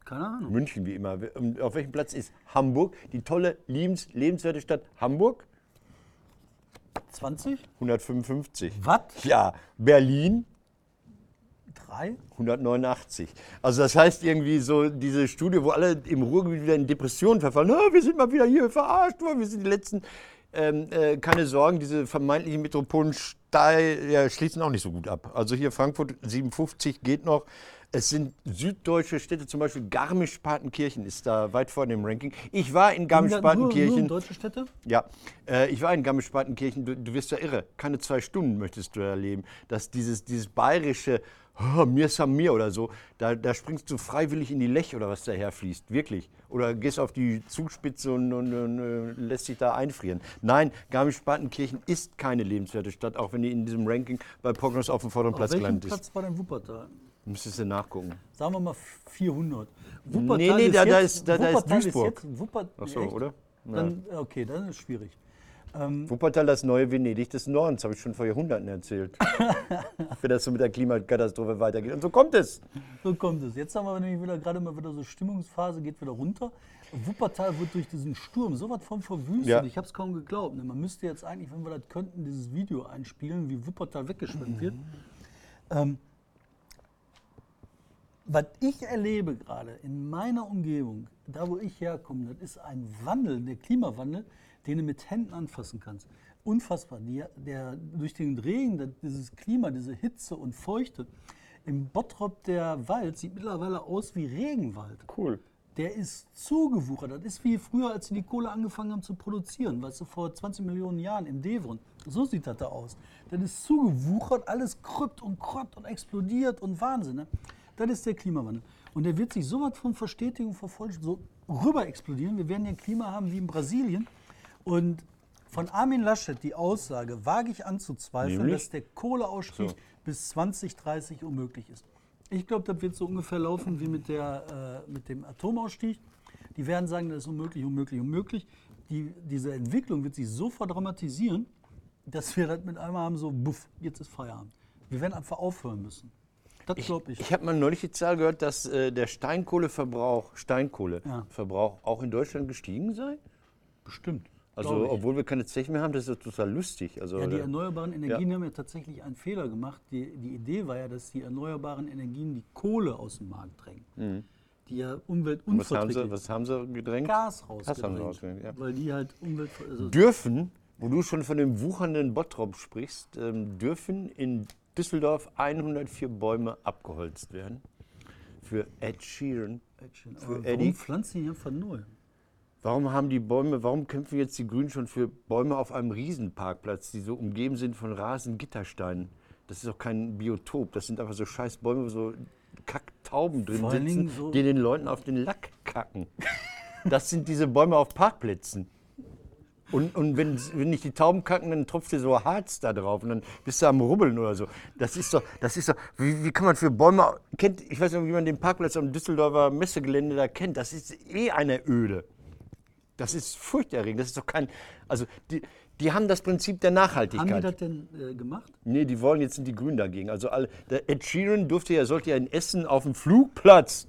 Keine 0.05 0.27
Ahnung. 0.27 0.51
München 0.51 0.85
wie 0.85 0.93
immer. 0.93 1.17
Und 1.33 1.59
Auf 1.59 1.73
welchem 1.75 1.91
Platz 1.91 2.13
ist 2.13 2.31
Hamburg? 2.53 2.95
Die 3.11 3.21
tolle, 3.21 3.57
liebens, 3.67 4.07
lebenswerte 4.13 4.61
Stadt 4.61 4.83
Hamburg? 4.97 5.45
20? 7.11 7.59
155. 7.75 8.73
Was? 8.83 9.01
Ja, 9.23 9.53
Berlin 9.77 10.45
3? 11.95 12.15
189. 12.31 13.29
Also 13.61 13.81
das 13.81 13.95
heißt 13.95 14.23
irgendwie 14.23 14.59
so 14.59 14.89
diese 14.89 15.27
Studie, 15.27 15.63
wo 15.63 15.69
alle 15.69 16.01
im 16.05 16.23
Ruhrgebiet 16.23 16.63
wieder 16.63 16.75
in 16.75 16.87
Depressionen 16.87 17.39
verfallen. 17.39 17.71
"Ah, 17.71 17.91
wir 17.91 18.01
sind 18.01 18.17
mal 18.17 18.31
wieder 18.31 18.45
hier 18.45 18.69
verarscht 18.69 19.21
worden, 19.21 19.39
wir 19.39 19.47
sind 19.47 19.63
die 19.63 19.69
Letzten. 19.69 20.01
Ähm, 20.53 20.87
äh, 20.91 21.17
keine 21.17 21.45
Sorgen, 21.47 21.79
diese 21.79 22.07
vermeintlichen 22.07 22.61
Metropolen 22.61 23.13
ja, 23.53 24.29
schließen 24.29 24.61
auch 24.61 24.69
nicht 24.69 24.81
so 24.81 24.91
gut 24.91 25.07
ab. 25.07 25.31
Also 25.33 25.55
hier 25.55 25.71
Frankfurt 25.71 26.15
57 26.23 27.01
geht 27.01 27.25
noch. 27.25 27.45
Es 27.95 28.09
sind 28.09 28.33
süddeutsche 28.43 29.21
Städte, 29.21 29.47
zum 29.47 29.61
Beispiel 29.61 29.87
Garmisch-Partenkirchen 29.89 31.05
ist 31.05 31.25
da 31.25 31.53
weit 31.53 31.71
vor 31.71 31.87
dem 31.87 32.03
Ranking. 32.03 32.33
Ich 32.51 32.73
war 32.73 32.93
in 32.93 33.07
Garmisch-Partenkirchen. 33.07 34.09
deutsche 34.09 34.33
Städte? 34.33 34.65
Ja, 34.83 35.05
äh, 35.47 35.69
ich 35.69 35.81
war 35.81 35.93
in 35.93 36.03
Garmisch-Partenkirchen, 36.03 36.83
du, 36.83 36.97
du 36.97 37.13
wirst 37.13 37.31
ja 37.31 37.37
irre. 37.37 37.63
Keine 37.77 37.97
zwei 37.99 38.19
Stunden 38.19 38.57
möchtest 38.57 38.97
du 38.97 38.99
erleben. 38.99 39.45
Dass 39.69 39.91
dieses, 39.91 40.25
dieses 40.25 40.47
bayerische 40.47 41.21
oh, 41.57 41.85
Mir 41.85 42.09
Samir 42.09 42.51
oder 42.51 42.69
so, 42.69 42.89
da, 43.17 43.33
da 43.33 43.53
springst 43.53 43.89
du 43.89 43.97
freiwillig 43.97 44.51
in 44.51 44.59
die 44.59 44.67
Lech 44.67 44.93
oder 44.93 45.07
was 45.07 45.23
daher 45.23 45.53
fließt. 45.53 45.89
Wirklich. 45.89 46.29
Oder 46.49 46.73
gehst 46.73 46.99
auf 46.99 47.13
die 47.13 47.45
Zugspitze 47.47 48.11
und, 48.11 48.33
und, 48.33 48.53
und 48.53 48.79
äh, 48.79 49.11
lässt 49.21 49.47
dich 49.47 49.57
da 49.57 49.73
einfrieren. 49.73 50.19
Nein, 50.41 50.71
Garmisch-Partenkirchen 50.91 51.79
ist 51.85 52.17
keine 52.17 52.43
lebenswerte 52.43 52.91
Stadt, 52.91 53.15
auch 53.15 53.31
wenn 53.31 53.41
die 53.41 53.51
in 53.53 53.65
diesem 53.65 53.87
Ranking 53.87 54.19
bei 54.41 54.51
Prognos 54.51 54.89
auf 54.89 54.99
dem 54.99 55.11
vorderen 55.11 55.33
Auf 55.33 55.39
Platz 55.39 55.53
gelandet 55.53 55.87
Platz 55.87 56.07
ist. 56.07 56.15
war 56.15 56.23
denn 56.23 56.37
Wuppertal? 56.37 56.89
Müsstest 57.25 57.57
du 57.59 57.65
nachgucken. 57.65 58.13
Sagen 58.33 58.53
wir 58.53 58.59
mal 58.59 58.75
400. 59.07 59.67
Nee, 60.05 60.19
nee, 60.53 60.69
da- 60.69 60.85
da 60.85 60.99
ist- 60.99 61.27
da- 61.27 61.37
da 61.37 61.47
ist 61.49 61.55
Wuppertal 61.55 61.81
Duisburg. 61.81 62.23
jetzt- 62.23 62.39
Wuppert, 62.39 62.69
Ach 62.77 62.87
so, 62.87 63.01
echt? 63.01 63.11
oder? 63.13 63.33
Ja. 63.65 63.71
Dann, 63.73 64.03
okay, 64.15 64.45
dann 64.45 64.63
ist 64.65 64.69
es 64.69 64.75
schwierig. 64.77 65.11
Ähm, 65.73 66.07
Wuppertal, 66.09 66.45
das 66.45 66.63
neue 66.63 66.89
Venedig 66.89 67.29
des 67.31 67.47
Nordens, 67.47 67.83
habe 67.83 67.95
ich 67.95 67.99
schon 67.99 68.13
vor 68.13 68.25
Jahrhunderten 68.27 68.67
erzählt. 68.67 69.17
Wenn 70.21 70.29
das 70.29 70.43
so 70.43 70.51
mit 70.51 70.61
der 70.61 70.69
Klimakatastrophe 70.69 71.59
weitergeht. 71.59 71.91
Und 71.93 72.01
so 72.01 72.09
kommt 72.09 72.33
es. 72.35 72.61
so 73.03 73.13
kommt 73.15 73.43
es. 73.43 73.55
Jetzt 73.55 73.75
haben 73.75 73.85
wir 73.85 73.99
nämlich 73.99 74.21
wieder 74.21 74.37
gerade 74.37 74.59
mal 74.59 74.77
wieder 74.77 74.93
so 74.93 75.03
Stimmungsphase, 75.03 75.81
geht 75.81 75.99
wieder 75.99 76.11
runter. 76.11 76.51
Wuppertal 77.05 77.59
wird 77.59 77.73
durch 77.73 77.87
diesen 77.89 78.15
Sturm 78.15 78.55
so 78.55 78.69
was 78.69 78.83
von 78.83 79.01
verwüstet. 79.01 79.47
Ja. 79.47 79.63
Ich 79.63 79.75
habe 79.75 79.85
es 79.87 79.93
kaum 79.93 80.13
geglaubt. 80.13 80.55
Ne? 80.55 80.63
Man 80.63 80.79
müsste 80.79 81.07
jetzt 81.07 81.25
eigentlich, 81.25 81.51
wenn 81.51 81.63
wir 81.65 81.71
das 81.71 81.81
könnten, 81.89 82.23
dieses 82.23 82.53
Video 82.53 82.83
einspielen, 82.85 83.49
wie 83.49 83.65
Wuppertal 83.65 84.07
weggeschwemmt 84.07 84.61
wird. 84.61 84.75
Ähm, 85.71 85.97
was 88.25 88.45
ich 88.59 88.81
erlebe 88.81 89.35
gerade 89.35 89.71
in 89.83 90.09
meiner 90.09 90.49
Umgebung, 90.49 91.07
da 91.27 91.47
wo 91.47 91.57
ich 91.57 91.79
herkomme, 91.79 92.33
das 92.33 92.41
ist 92.41 92.57
ein 92.57 92.87
Wandel, 93.03 93.39
der 93.41 93.55
Klimawandel, 93.55 94.25
den 94.65 94.79
du 94.79 94.83
mit 94.83 95.09
Händen 95.09 95.33
anfassen 95.33 95.79
kannst. 95.79 96.07
Unfassbar. 96.43 96.99
Die, 96.99 97.23
der, 97.35 97.75
durch 97.75 98.13
den 98.13 98.37
Regen, 98.37 98.95
dieses 99.01 99.35
Klima, 99.35 99.71
diese 99.71 99.93
Hitze 99.93 100.35
und 100.35 100.53
Feuchte. 100.53 101.07
Im 101.65 101.87
Bottrop 101.89 102.43
der 102.43 102.87
Wald 102.87 103.17
sieht 103.17 103.33
mittlerweile 103.33 103.81
aus 103.81 104.15
wie 104.15 104.25
Regenwald. 104.25 104.99
Cool. 105.17 105.39
Der 105.77 105.95
ist 105.95 106.27
zugewuchert. 106.35 107.11
Das 107.11 107.23
ist 107.23 107.43
wie 107.43 107.57
früher, 107.57 107.91
als 107.91 108.07
sie 108.07 108.13
die 108.13 108.23
Kohle 108.23 108.49
angefangen 108.49 108.91
haben 108.91 109.01
zu 109.01 109.15
produzieren. 109.15 109.81
Weißt 109.81 110.01
du, 110.01 110.05
vor 110.05 110.33
20 110.33 110.65
Millionen 110.65 110.99
Jahren 110.99 111.25
im 111.25 111.41
Devon. 111.41 111.79
So 112.07 112.25
sieht 112.25 112.47
das 112.47 112.57
da 112.57 112.67
aus. 112.67 112.95
Das 113.29 113.41
ist 113.41 113.63
zugewuchert, 113.63 114.47
alles 114.47 114.81
krüppt 114.81 115.21
und 115.21 115.39
krott 115.39 115.75
und 115.75 115.85
explodiert 115.85 116.61
und 116.61 116.79
Wahnsinn. 116.79 117.17
Ne? 117.17 117.27
Das 117.75 117.89
ist 117.89 118.05
der 118.05 118.13
Klimawandel. 118.13 118.63
Und 118.93 119.03
der 119.03 119.17
wird 119.17 119.33
sich 119.33 119.45
so 119.45 119.61
was 119.61 119.77
von 119.77 119.93
Verstetigung 119.93 120.53
verfolgen, 120.53 120.95
so 121.01 121.19
rüber 121.49 121.85
explodieren. 121.87 122.37
Wir 122.37 122.47
werden 122.47 122.63
hier 122.63 122.71
ein 122.73 122.77
Klima 122.77 123.11
haben 123.11 123.31
wie 123.31 123.37
in 123.37 123.47
Brasilien. 123.47 124.07
Und 124.63 125.03
von 125.47 125.69
Armin 125.69 126.01
Laschet 126.01 126.41
die 126.41 126.55
Aussage 126.55 127.25
wage 127.25 127.51
ich 127.51 127.65
anzuzweifeln, 127.65 128.37
Nämlich? 128.37 128.55
dass 128.55 128.69
der 128.69 128.81
Kohleausstieg 128.81 129.69
So. 129.69 129.75
bis 130.03 130.29
2030 130.29 131.23
unmöglich 131.23 131.69
ist. 131.69 131.85
Ich 132.29 132.47
glaube, 132.47 132.73
das 132.73 132.81
wird 132.81 132.95
so 132.95 133.05
ungefähr 133.05 133.39
laufen 133.39 133.79
wie 133.79 133.87
mit, 133.87 134.07
der, 134.07 134.83
äh, 134.87 134.91
mit 134.91 135.07
dem 135.09 135.23
Atomausstieg. 135.25 135.99
Die 136.57 136.65
werden 136.65 136.87
sagen, 136.87 137.09
das 137.09 137.19
ist 137.19 137.27
unmöglich, 137.27 137.63
unmöglich, 137.63 137.99
unmöglich. 138.01 138.47
Die, 138.89 139.13
diese 139.29 139.53
Entwicklung 139.53 140.03
wird 140.03 140.15
sich 140.15 140.27
so 140.27 140.49
verdramatisieren, 140.49 141.45
dass 142.05 142.35
wir 142.37 142.47
das 142.47 142.63
mit 142.63 142.77
einmal 142.77 143.03
haben, 143.05 143.17
so, 143.17 143.31
buff, 143.31 143.67
jetzt 143.79 143.99
ist 144.01 144.09
Feierabend. 144.09 144.51
Wir 144.89 145.01
werden 145.01 145.13
einfach 145.13 145.37
aufhören 145.37 145.81
müssen. 145.81 146.11
Das 146.65 146.77
glaube 146.77 147.11
ich. 147.11 147.19
Ich 147.19 147.33
habe 147.33 147.45
mal 147.45 147.55
neulich 147.55 147.81
die 147.81 147.91
Zahl 147.91 148.17
gehört, 148.17 148.41
dass 148.41 148.65
äh, 148.65 148.91
der 148.91 149.07
Steinkohleverbrauch, 149.07 150.35
Steinkohleverbrauch 150.35 151.83
auch 151.83 152.03
in 152.03 152.11
Deutschland 152.11 152.47
gestiegen 152.47 152.93
sei. 152.93 153.17
Bestimmt. 153.83 154.29
Also, 154.57 154.89
obwohl 154.89 155.17
wir 155.17 155.25
keine 155.25 155.45
Zechen 155.45 155.73
mehr 155.73 155.81
haben, 155.81 155.91
das 155.91 156.03
ist 156.03 156.09
ja 156.09 156.15
total 156.15 156.49
lustig. 156.49 157.01
Also, 157.01 157.19
Ja, 157.19 157.27
die 157.27 157.35
äh, 157.35 157.39
erneuerbaren 157.39 157.91
Energien 157.91 158.33
haben 158.33 158.43
ja 158.43 158.51
tatsächlich 158.51 159.03
einen 159.03 159.15
Fehler 159.15 159.49
gemacht. 159.49 159.81
Die, 159.91 160.15
die 160.15 160.33
Idee 160.33 160.65
war 160.65 160.77
ja, 160.77 160.87
dass 160.87 161.11
die 161.11 161.21
erneuerbaren 161.21 161.89
Energien 161.89 162.33
die 162.33 162.43
Kohle 162.53 162.97
aus 162.97 163.17
dem 163.17 163.29
Markt 163.29 163.65
drängen. 163.65 164.23
Die 164.69 164.77
ja 164.77 164.97
umweltunverträglich 165.07 165.97
sie, 165.97 166.09
was 166.09 166.29
haben 166.29 166.45
sie 166.45 166.67
gedrängt? 166.67 167.07
Gas 167.07 167.45
Gas 167.47 167.83
haben 167.83 167.97
sie 167.97 168.01
rausgedrängt. 168.01 168.01
rausgedrängt, 168.01 168.43
ja. 168.43 168.53
Weil 168.55 168.73
die 168.73 168.93
halt 168.93 169.13
Umwelt... 169.19 169.49
Also 169.69 169.89
Dürfen, 169.89 170.51
wo 170.77 170.87
du 170.87 171.01
schon 171.03 171.23
von 171.23 171.37
dem 171.37 171.59
wuchernden 171.61 172.13
Bottrop 172.13 172.55
sprichst, 172.55 173.17
ähm, 173.17 173.59
dürfen 173.59 174.09
in 174.09 174.47
Düsseldorf 174.77 175.29
104 175.35 176.07
Bäume 176.09 176.57
abgeholzt 176.63 177.33
werden. 177.33 177.61
Für 178.41 178.67
Ed 178.79 179.01
Sheeran. 179.03 179.61
Aber 180.25 180.37
Eddie. 180.45 180.59
warum 180.59 180.73
pflanzen 180.73 181.23
die 181.23 181.29
einfach 181.29 181.51
neu? 181.51 181.79
Warum 182.61 182.91
haben 182.91 183.09
die 183.09 183.19
Bäume, 183.19 183.61
warum 183.63 183.87
kämpfen 183.87 184.17
jetzt 184.17 184.37
die 184.39 184.47
Grünen 184.47 184.69
schon 184.69 184.87
für 184.87 185.07
Bäume 185.07 185.55
auf 185.57 185.71
einem 185.71 185.91
Riesenparkplatz, 185.91 186.91
die 186.91 187.01
so 187.01 187.13
umgeben 187.15 187.57
sind 187.57 187.75
von 187.75 187.93
Rasengittersteinen? 187.93 189.09
Das 189.47 189.57
ist 189.57 189.67
doch 189.67 189.77
kein 189.77 190.17
Biotop, 190.17 190.71
das 190.71 190.87
sind 190.87 190.99
einfach 190.99 191.13
so 191.13 191.25
scheiß 191.25 191.57
Bäume, 191.57 191.85
wo 191.85 191.89
so 191.89 192.13
Kacktauben 192.65 193.45
drin 193.45 193.59
Vor 193.59 193.71
sitzen, 193.71 194.09
so- 194.09 194.31
die 194.31 194.41
den 194.41 194.57
Leuten 194.57 194.87
auf 194.87 195.03
den 195.03 195.17
Lack 195.17 195.51
kacken. 195.63 196.07
Das 196.85 197.09
sind 197.09 197.27
diese 197.27 197.47
Bäume 197.47 197.77
auf 197.77 197.89
Parkplätzen. 197.93 198.67
Und, 199.71 199.95
und 199.95 200.15
wenn, 200.15 200.39
wenn 200.53 200.69
nicht 200.69 200.83
die 200.83 200.91
Tauben 200.91 201.23
kacken, 201.23 201.49
dann 201.49 201.65
tropft 201.65 201.91
dir 201.91 201.99
so 201.99 202.23
Harz 202.23 202.59
da 202.59 202.71
drauf 202.71 203.03
und 203.03 203.09
dann 203.09 203.23
bist 203.43 203.61
du 203.61 203.65
am 203.65 203.81
Rubbeln 203.81 204.17
oder 204.19 204.35
so. 204.35 204.47
Das 204.77 204.95
ist 204.95 205.13
doch, 205.13 205.23
das 205.39 205.57
ist 205.57 205.69
doch, 205.69 205.75
wie, 205.97 206.23
wie 206.23 206.31
kann 206.31 206.45
man 206.45 206.55
für 206.55 206.69
Bäume, 206.69 207.19
kennt, 207.37 207.61
ich 207.61 207.79
weiß 207.79 207.93
nicht, 207.93 208.05
wie 208.05 208.11
man 208.11 208.25
den 208.25 208.37
Parkplatz 208.37 208.77
am 208.77 208.91
Düsseldorfer 208.91 209.49
Messegelände 209.49 210.15
da 210.15 210.27
kennt, 210.27 210.57
das 210.57 210.71
ist 210.71 210.95
eh 211.09 211.31
eine 211.31 211.67
Öde. 211.67 212.05
Das 212.97 213.13
ist 213.13 213.35
furchterregend, 213.37 213.99
das 213.99 214.07
ist 214.07 214.17
doch 214.17 214.25
kein, 214.25 214.47
also 214.87 215.05
die, 215.31 215.41
die 215.79 215.91
haben 215.91 216.07
das 216.07 216.21
Prinzip 216.21 216.61
der 216.61 216.69
Haben 216.69 216.75
Nachhaltigkeit. 216.75 217.37
die 217.37 217.41
das 217.41 217.55
denn 217.57 217.89
äh, 217.99 218.13
gemacht? 218.13 218.53
Nee, 218.63 218.85
die 218.85 219.01
wollen, 219.01 219.19
jetzt 219.19 219.35
sind 219.35 219.47
die 219.47 219.55
Grünen 219.55 219.77
dagegen. 219.77 220.09
Also 220.09 220.29
alle, 220.29 220.47
der 220.69 220.89
Ed 220.89 221.03
Sheeran 221.03 221.47
durfte 221.47 221.73
ja, 221.73 221.85
sollte 221.85 222.11
ja 222.11 222.15
in 222.15 222.31
Essen 222.31 222.65
auf 222.65 222.83
dem 222.83 222.95
Flugplatz 222.95 223.87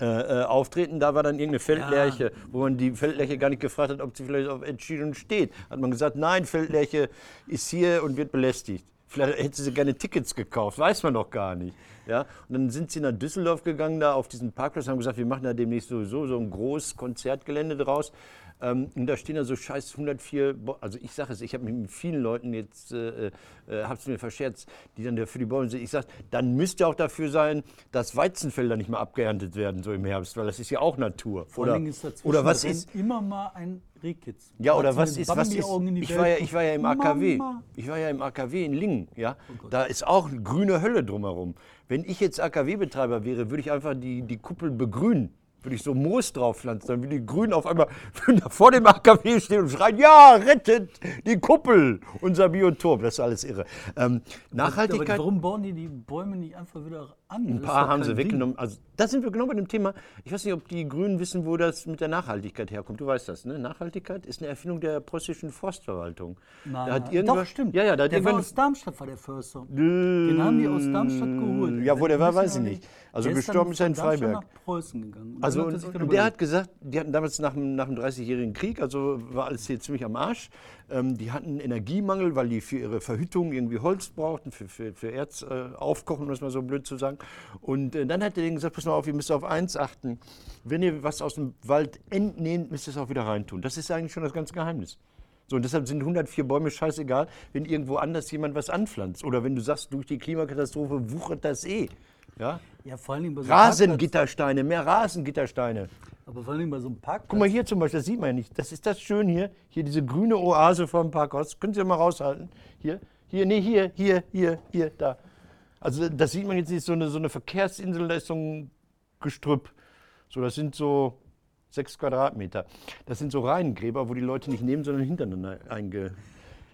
äh, 0.00 0.04
äh, 0.40 0.44
auftreten. 0.44 1.00
Da 1.00 1.14
war 1.14 1.22
dann 1.22 1.36
irgendeine 1.36 1.58
Feldlerche, 1.58 2.32
wo 2.50 2.60
man 2.60 2.76
die 2.76 2.90
Feldlerche 2.90 3.38
gar 3.38 3.48
nicht 3.48 3.60
gefragt 3.60 3.92
hat, 3.92 4.00
ob 4.00 4.16
sie 4.16 4.24
vielleicht 4.24 4.48
auf 4.48 4.62
Ed 4.62 4.82
Sheeran 4.82 5.14
steht. 5.14 5.52
Hat 5.70 5.80
man 5.80 5.90
gesagt, 5.90 6.16
nein, 6.16 6.44
Feldlerche 6.44 7.08
ist 7.46 7.68
hier 7.70 8.02
und 8.02 8.16
wird 8.16 8.30
belästigt. 8.30 8.84
Vielleicht 9.06 9.38
hätte 9.38 9.62
sie 9.62 9.72
gerne 9.72 9.94
Tickets 9.94 10.34
gekauft, 10.34 10.78
weiß 10.78 11.02
man 11.04 11.14
doch 11.14 11.30
gar 11.30 11.54
nicht. 11.54 11.74
Ja? 12.06 12.26
Und 12.48 12.54
dann 12.54 12.70
sind 12.70 12.90
sie 12.90 13.00
nach 13.00 13.12
Düsseldorf 13.12 13.62
gegangen, 13.62 14.00
da 14.00 14.14
auf 14.14 14.28
diesen 14.28 14.52
Parkplatz, 14.52 14.88
haben 14.88 14.98
gesagt, 14.98 15.16
wir 15.16 15.26
machen 15.26 15.44
da 15.44 15.54
demnächst 15.54 15.88
sowieso 15.88 16.26
so 16.26 16.38
ein 16.38 16.50
großes 16.50 16.96
Konzertgelände 16.96 17.76
draus. 17.76 18.12
Ähm, 18.60 18.88
und 18.94 19.06
da 19.06 19.16
stehen 19.16 19.36
da 19.36 19.44
so 19.44 19.54
scheiß 19.54 19.92
104, 19.92 20.54
Bo- 20.54 20.78
also 20.80 20.98
ich 21.02 21.12
sage 21.12 21.32
es, 21.32 21.42
ich 21.42 21.52
habe 21.52 21.64
mit 21.70 21.90
vielen 21.90 22.22
Leuten 22.22 22.54
jetzt, 22.54 22.92
äh, 22.92 23.26
äh, 23.26 23.30
habe 23.84 23.94
es 23.94 24.06
mir 24.06 24.18
verscherzt, 24.18 24.66
die 24.96 25.04
dann 25.04 25.26
für 25.26 25.38
die 25.38 25.44
Bäume 25.44 25.68
sind. 25.68 25.82
Ich 25.82 25.90
sage, 25.90 26.06
dann 26.30 26.54
müsste 26.56 26.86
auch 26.86 26.94
dafür 26.94 27.28
sein, 27.30 27.62
dass 27.92 28.16
Weizenfelder 28.16 28.76
nicht 28.76 28.88
mehr 28.88 29.00
abgeerntet 29.00 29.56
werden 29.56 29.82
so 29.82 29.92
im 29.92 30.04
Herbst, 30.06 30.36
weil 30.38 30.46
das 30.46 30.58
ist 30.58 30.70
ja 30.70 30.80
auch 30.80 30.96
Natur. 30.96 31.44
Vor 31.46 31.64
Oder, 31.64 31.80
oder 32.24 32.44
was 32.44 32.64
ist, 32.64 32.94
immer 32.94 33.20
mal 33.20 33.50
ein 33.54 33.82
Rehkitz. 34.02 34.52
ja, 34.58 34.74
oder 34.74 34.90
Hat 34.90 34.96
was 34.96 35.16
ist, 35.18 35.28
was 35.28 35.48
ist, 35.48 35.56
ich 35.94 36.16
war, 36.16 36.28
ja, 36.28 36.36
ich 36.38 36.52
war 36.54 36.62
ja 36.62 36.74
im 36.74 36.84
AKW, 36.84 37.36
Mama. 37.36 37.62
ich 37.74 37.88
war 37.88 37.98
ja 37.98 38.08
im 38.08 38.22
AKW 38.22 38.64
in 38.64 38.72
Lingen, 38.72 39.08
ja, 39.16 39.36
Oh 39.62 39.68
da 39.68 39.84
ist 39.84 40.06
auch 40.06 40.28
eine 40.30 40.40
grüne 40.42 40.80
Hölle 40.80 41.04
drumherum. 41.04 41.54
Wenn 41.88 42.04
ich 42.04 42.20
jetzt 42.20 42.40
AKW-Betreiber 42.40 43.24
wäre, 43.24 43.50
würde 43.50 43.60
ich 43.60 43.70
einfach 43.70 43.94
die, 43.94 44.22
die 44.22 44.38
Kuppel 44.38 44.70
begrünen. 44.70 45.34
Würde 45.66 45.74
ich 45.74 45.82
so 45.82 45.94
Moos 45.94 46.32
drauf 46.32 46.58
pflanzen, 46.58 46.86
dann 46.86 47.02
würde 47.02 47.18
die 47.18 47.26
Grünen 47.26 47.52
auf 47.52 47.66
einmal 47.66 47.88
vor 48.50 48.70
dem 48.70 48.86
AKW 48.86 49.40
stehen 49.40 49.62
und 49.62 49.68
schreien, 49.68 49.98
ja, 49.98 50.36
rettet 50.36 50.90
die 51.26 51.40
Kuppel, 51.40 51.98
unser 52.20 52.50
Biotop. 52.50 53.02
Das 53.02 53.14
ist 53.14 53.20
alles 53.20 53.42
irre. 53.42 53.64
Ähm, 53.96 54.22
Nachhaltigkeit, 54.52 55.10
Aber 55.10 55.18
warum 55.18 55.40
bauen 55.40 55.64
die 55.64 55.72
die 55.72 55.88
Bäume 55.88 56.36
nicht 56.36 56.56
einfach 56.56 56.86
wieder 56.86 57.16
an? 57.28 57.46
ein 57.46 57.62
paar 57.62 57.88
haben 57.88 58.04
sie 58.04 58.16
weggenommen. 58.16 58.58
Also, 58.58 58.78
da 58.96 59.08
sind 59.08 59.22
wir 59.22 59.30
genau 59.30 59.46
bei 59.46 59.54
dem 59.54 59.68
Thema. 59.68 59.94
Ich 60.24 60.32
weiß 60.32 60.44
nicht, 60.44 60.54
ob 60.54 60.68
die 60.68 60.88
Grünen 60.88 61.18
wissen, 61.18 61.44
wo 61.44 61.56
das 61.56 61.86
mit 61.86 62.00
der 62.00 62.08
Nachhaltigkeit 62.08 62.70
herkommt. 62.70 63.00
Du 63.00 63.06
weißt 63.06 63.28
das, 63.28 63.44
ne? 63.44 63.58
Nachhaltigkeit 63.58 64.24
ist 64.26 64.40
eine 64.40 64.48
Erfindung 64.48 64.80
der 64.80 65.00
preußischen 65.00 65.50
Forstverwaltung. 65.50 66.38
Nein, 66.64 66.86
da 66.86 66.94
hat 66.94 67.12
irgendwas, 67.12 67.36
Doch, 67.36 67.46
stimmt. 67.46 67.74
Ja, 67.74 67.84
ja, 67.84 67.96
da 67.96 68.08
der 68.08 68.24
war 68.24 68.34
aus 68.34 68.54
Darmstadt, 68.54 68.98
war 68.98 69.06
der 69.06 69.16
Förster. 69.16 69.66
Den 69.68 70.42
haben 70.42 70.58
die 70.58 70.68
aus 70.68 70.84
Darmstadt 70.84 71.28
geholt. 71.28 71.84
Ja, 71.84 71.98
wo 71.98 72.06
der 72.06 72.18
war, 72.18 72.34
weiß 72.34 72.56
ich 72.56 72.62
nicht. 72.62 72.88
Also 73.12 73.28
der 73.28 73.38
ist 73.38 73.46
gestorben 73.46 73.72
ist 73.72 73.80
er 73.80 73.86
in 73.88 73.94
von 73.94 74.04
Darmstadt 74.04 74.28
Freiberg. 74.30 74.44
nach 74.54 74.64
Preußen 74.64 75.02
gegangen. 75.02 75.36
Und 75.36 75.44
Also 75.44 75.64
und, 75.64 75.94
er 75.94 76.06
der 76.06 76.24
hat 76.24 76.38
gesagt, 76.38 76.70
die 76.80 77.00
hatten 77.00 77.12
damals 77.12 77.38
nach 77.38 77.52
dem, 77.54 77.74
nach 77.74 77.86
dem 77.86 77.96
30-jährigen 77.96 78.52
Krieg, 78.52 78.80
also 78.80 79.20
war 79.34 79.46
alles 79.46 79.66
hier 79.66 79.80
ziemlich 79.80 80.04
am 80.04 80.16
Arsch. 80.16 80.48
Ähm, 80.88 81.16
die 81.18 81.32
hatten 81.32 81.58
Energiemangel, 81.58 82.36
weil 82.36 82.48
die 82.48 82.60
für 82.60 82.78
ihre 82.78 83.00
Verhüttung 83.00 83.52
irgendwie 83.52 83.78
Holz 83.78 84.08
brauchten, 84.08 84.52
für, 84.52 84.68
für, 84.68 84.92
für 84.92 85.10
Erz 85.10 85.42
äh, 85.42 85.74
aufkochen, 85.76 86.24
um 86.24 86.30
das 86.30 86.40
mal 86.40 86.50
so 86.50 86.62
blöd 86.62 86.86
zu 86.86 86.96
sagen. 86.96 87.18
Und 87.60 87.94
äh, 87.96 88.06
dann 88.06 88.22
hat 88.22 88.36
er 88.36 88.42
denen 88.42 88.56
gesagt, 88.56 88.76
pass 88.76 88.84
mal 88.84 88.92
auf, 88.92 89.06
ihr 89.06 89.14
müsst 89.14 89.32
auf 89.32 89.44
eins 89.44 89.76
achten. 89.76 90.20
Wenn 90.64 90.82
ihr 90.82 91.02
was 91.02 91.22
aus 91.22 91.34
dem 91.34 91.54
Wald 91.62 91.98
entnehmt, 92.10 92.70
müsst 92.70 92.86
ihr 92.86 92.92
es 92.92 92.96
auch 92.96 93.08
wieder 93.08 93.22
reintun. 93.22 93.62
Das 93.62 93.76
ist 93.76 93.90
eigentlich 93.90 94.12
schon 94.12 94.22
das 94.22 94.32
ganze 94.32 94.54
Geheimnis. 94.54 94.98
So, 95.48 95.56
und 95.56 95.64
deshalb 95.64 95.86
sind 95.86 96.00
104 96.00 96.44
Bäume 96.44 96.70
scheißegal, 96.70 97.28
wenn 97.52 97.64
irgendwo 97.64 97.96
anders 97.96 98.30
jemand 98.30 98.54
was 98.54 98.68
anpflanzt. 98.68 99.24
Oder 99.24 99.44
wenn 99.44 99.54
du 99.54 99.62
sagst, 99.62 99.92
durch 99.92 100.06
die 100.06 100.18
Klimakatastrophe 100.18 101.12
wuchert 101.12 101.44
das 101.44 101.64
eh. 101.64 101.88
Ja? 102.38 102.60
ja, 102.84 102.96
vor 102.96 103.16
Parkplatz, 103.16 103.48
Rasengittersteine, 103.48 104.64
mehr 104.64 104.84
Rasengittersteine. 104.84 105.88
Aber 106.26 106.42
vor 106.42 106.58
Dingen 106.58 106.70
bei 106.70 106.80
so 106.80 106.88
einem 106.88 107.00
Parkplatz. 107.00 107.30
Guck 107.30 107.38
mal 107.38 107.48
hier 107.48 107.64
zum 107.64 107.78
Beispiel, 107.78 108.00
das 108.00 108.06
sieht 108.06 108.18
man 108.18 108.30
ja 108.30 108.32
nicht. 108.32 108.58
Das 108.58 108.72
ist 108.72 108.84
das 108.84 109.00
schön 109.00 109.28
hier. 109.28 109.50
Hier 109.68 109.84
diese 109.84 110.04
grüne 110.04 110.36
Oase 110.36 110.88
vor 110.88 111.02
dem 111.02 111.12
Parkhaus. 111.12 111.58
Können 111.58 111.72
Sie 111.72 111.82
mal 111.84 111.94
raushalten? 111.94 112.50
Hier, 112.80 113.00
hier, 113.28 113.46
nee, 113.46 113.60
hier, 113.60 113.92
hier, 113.94 114.24
hier, 114.32 114.58
hier, 114.72 114.90
da. 114.90 115.18
Also 115.78 116.08
das 116.08 116.32
sieht 116.32 116.46
man 116.46 116.56
jetzt 116.56 116.70
nicht, 116.70 116.84
so 116.84 116.92
eine, 116.92 117.08
so 117.08 117.18
eine 117.18 117.28
Verkehrsinsel, 117.28 118.08
da 118.08 118.14
ist 118.16 118.26
so 118.26 118.34
ein 118.34 118.70
Gestrüpp. 119.20 119.72
So, 120.28 120.40
das 120.40 120.56
sind 120.56 120.74
so 120.74 121.16
sechs 121.70 121.96
Quadratmeter. 121.96 122.66
Das 123.06 123.20
sind 123.20 123.30
so 123.30 123.40
Reihengräber, 123.40 124.08
wo 124.08 124.14
die 124.14 124.20
Leute 124.20 124.50
nicht 124.50 124.62
neben, 124.62 124.82
sondern 124.82 125.04
hintereinander 125.04 125.60
eingelagert 125.68 126.16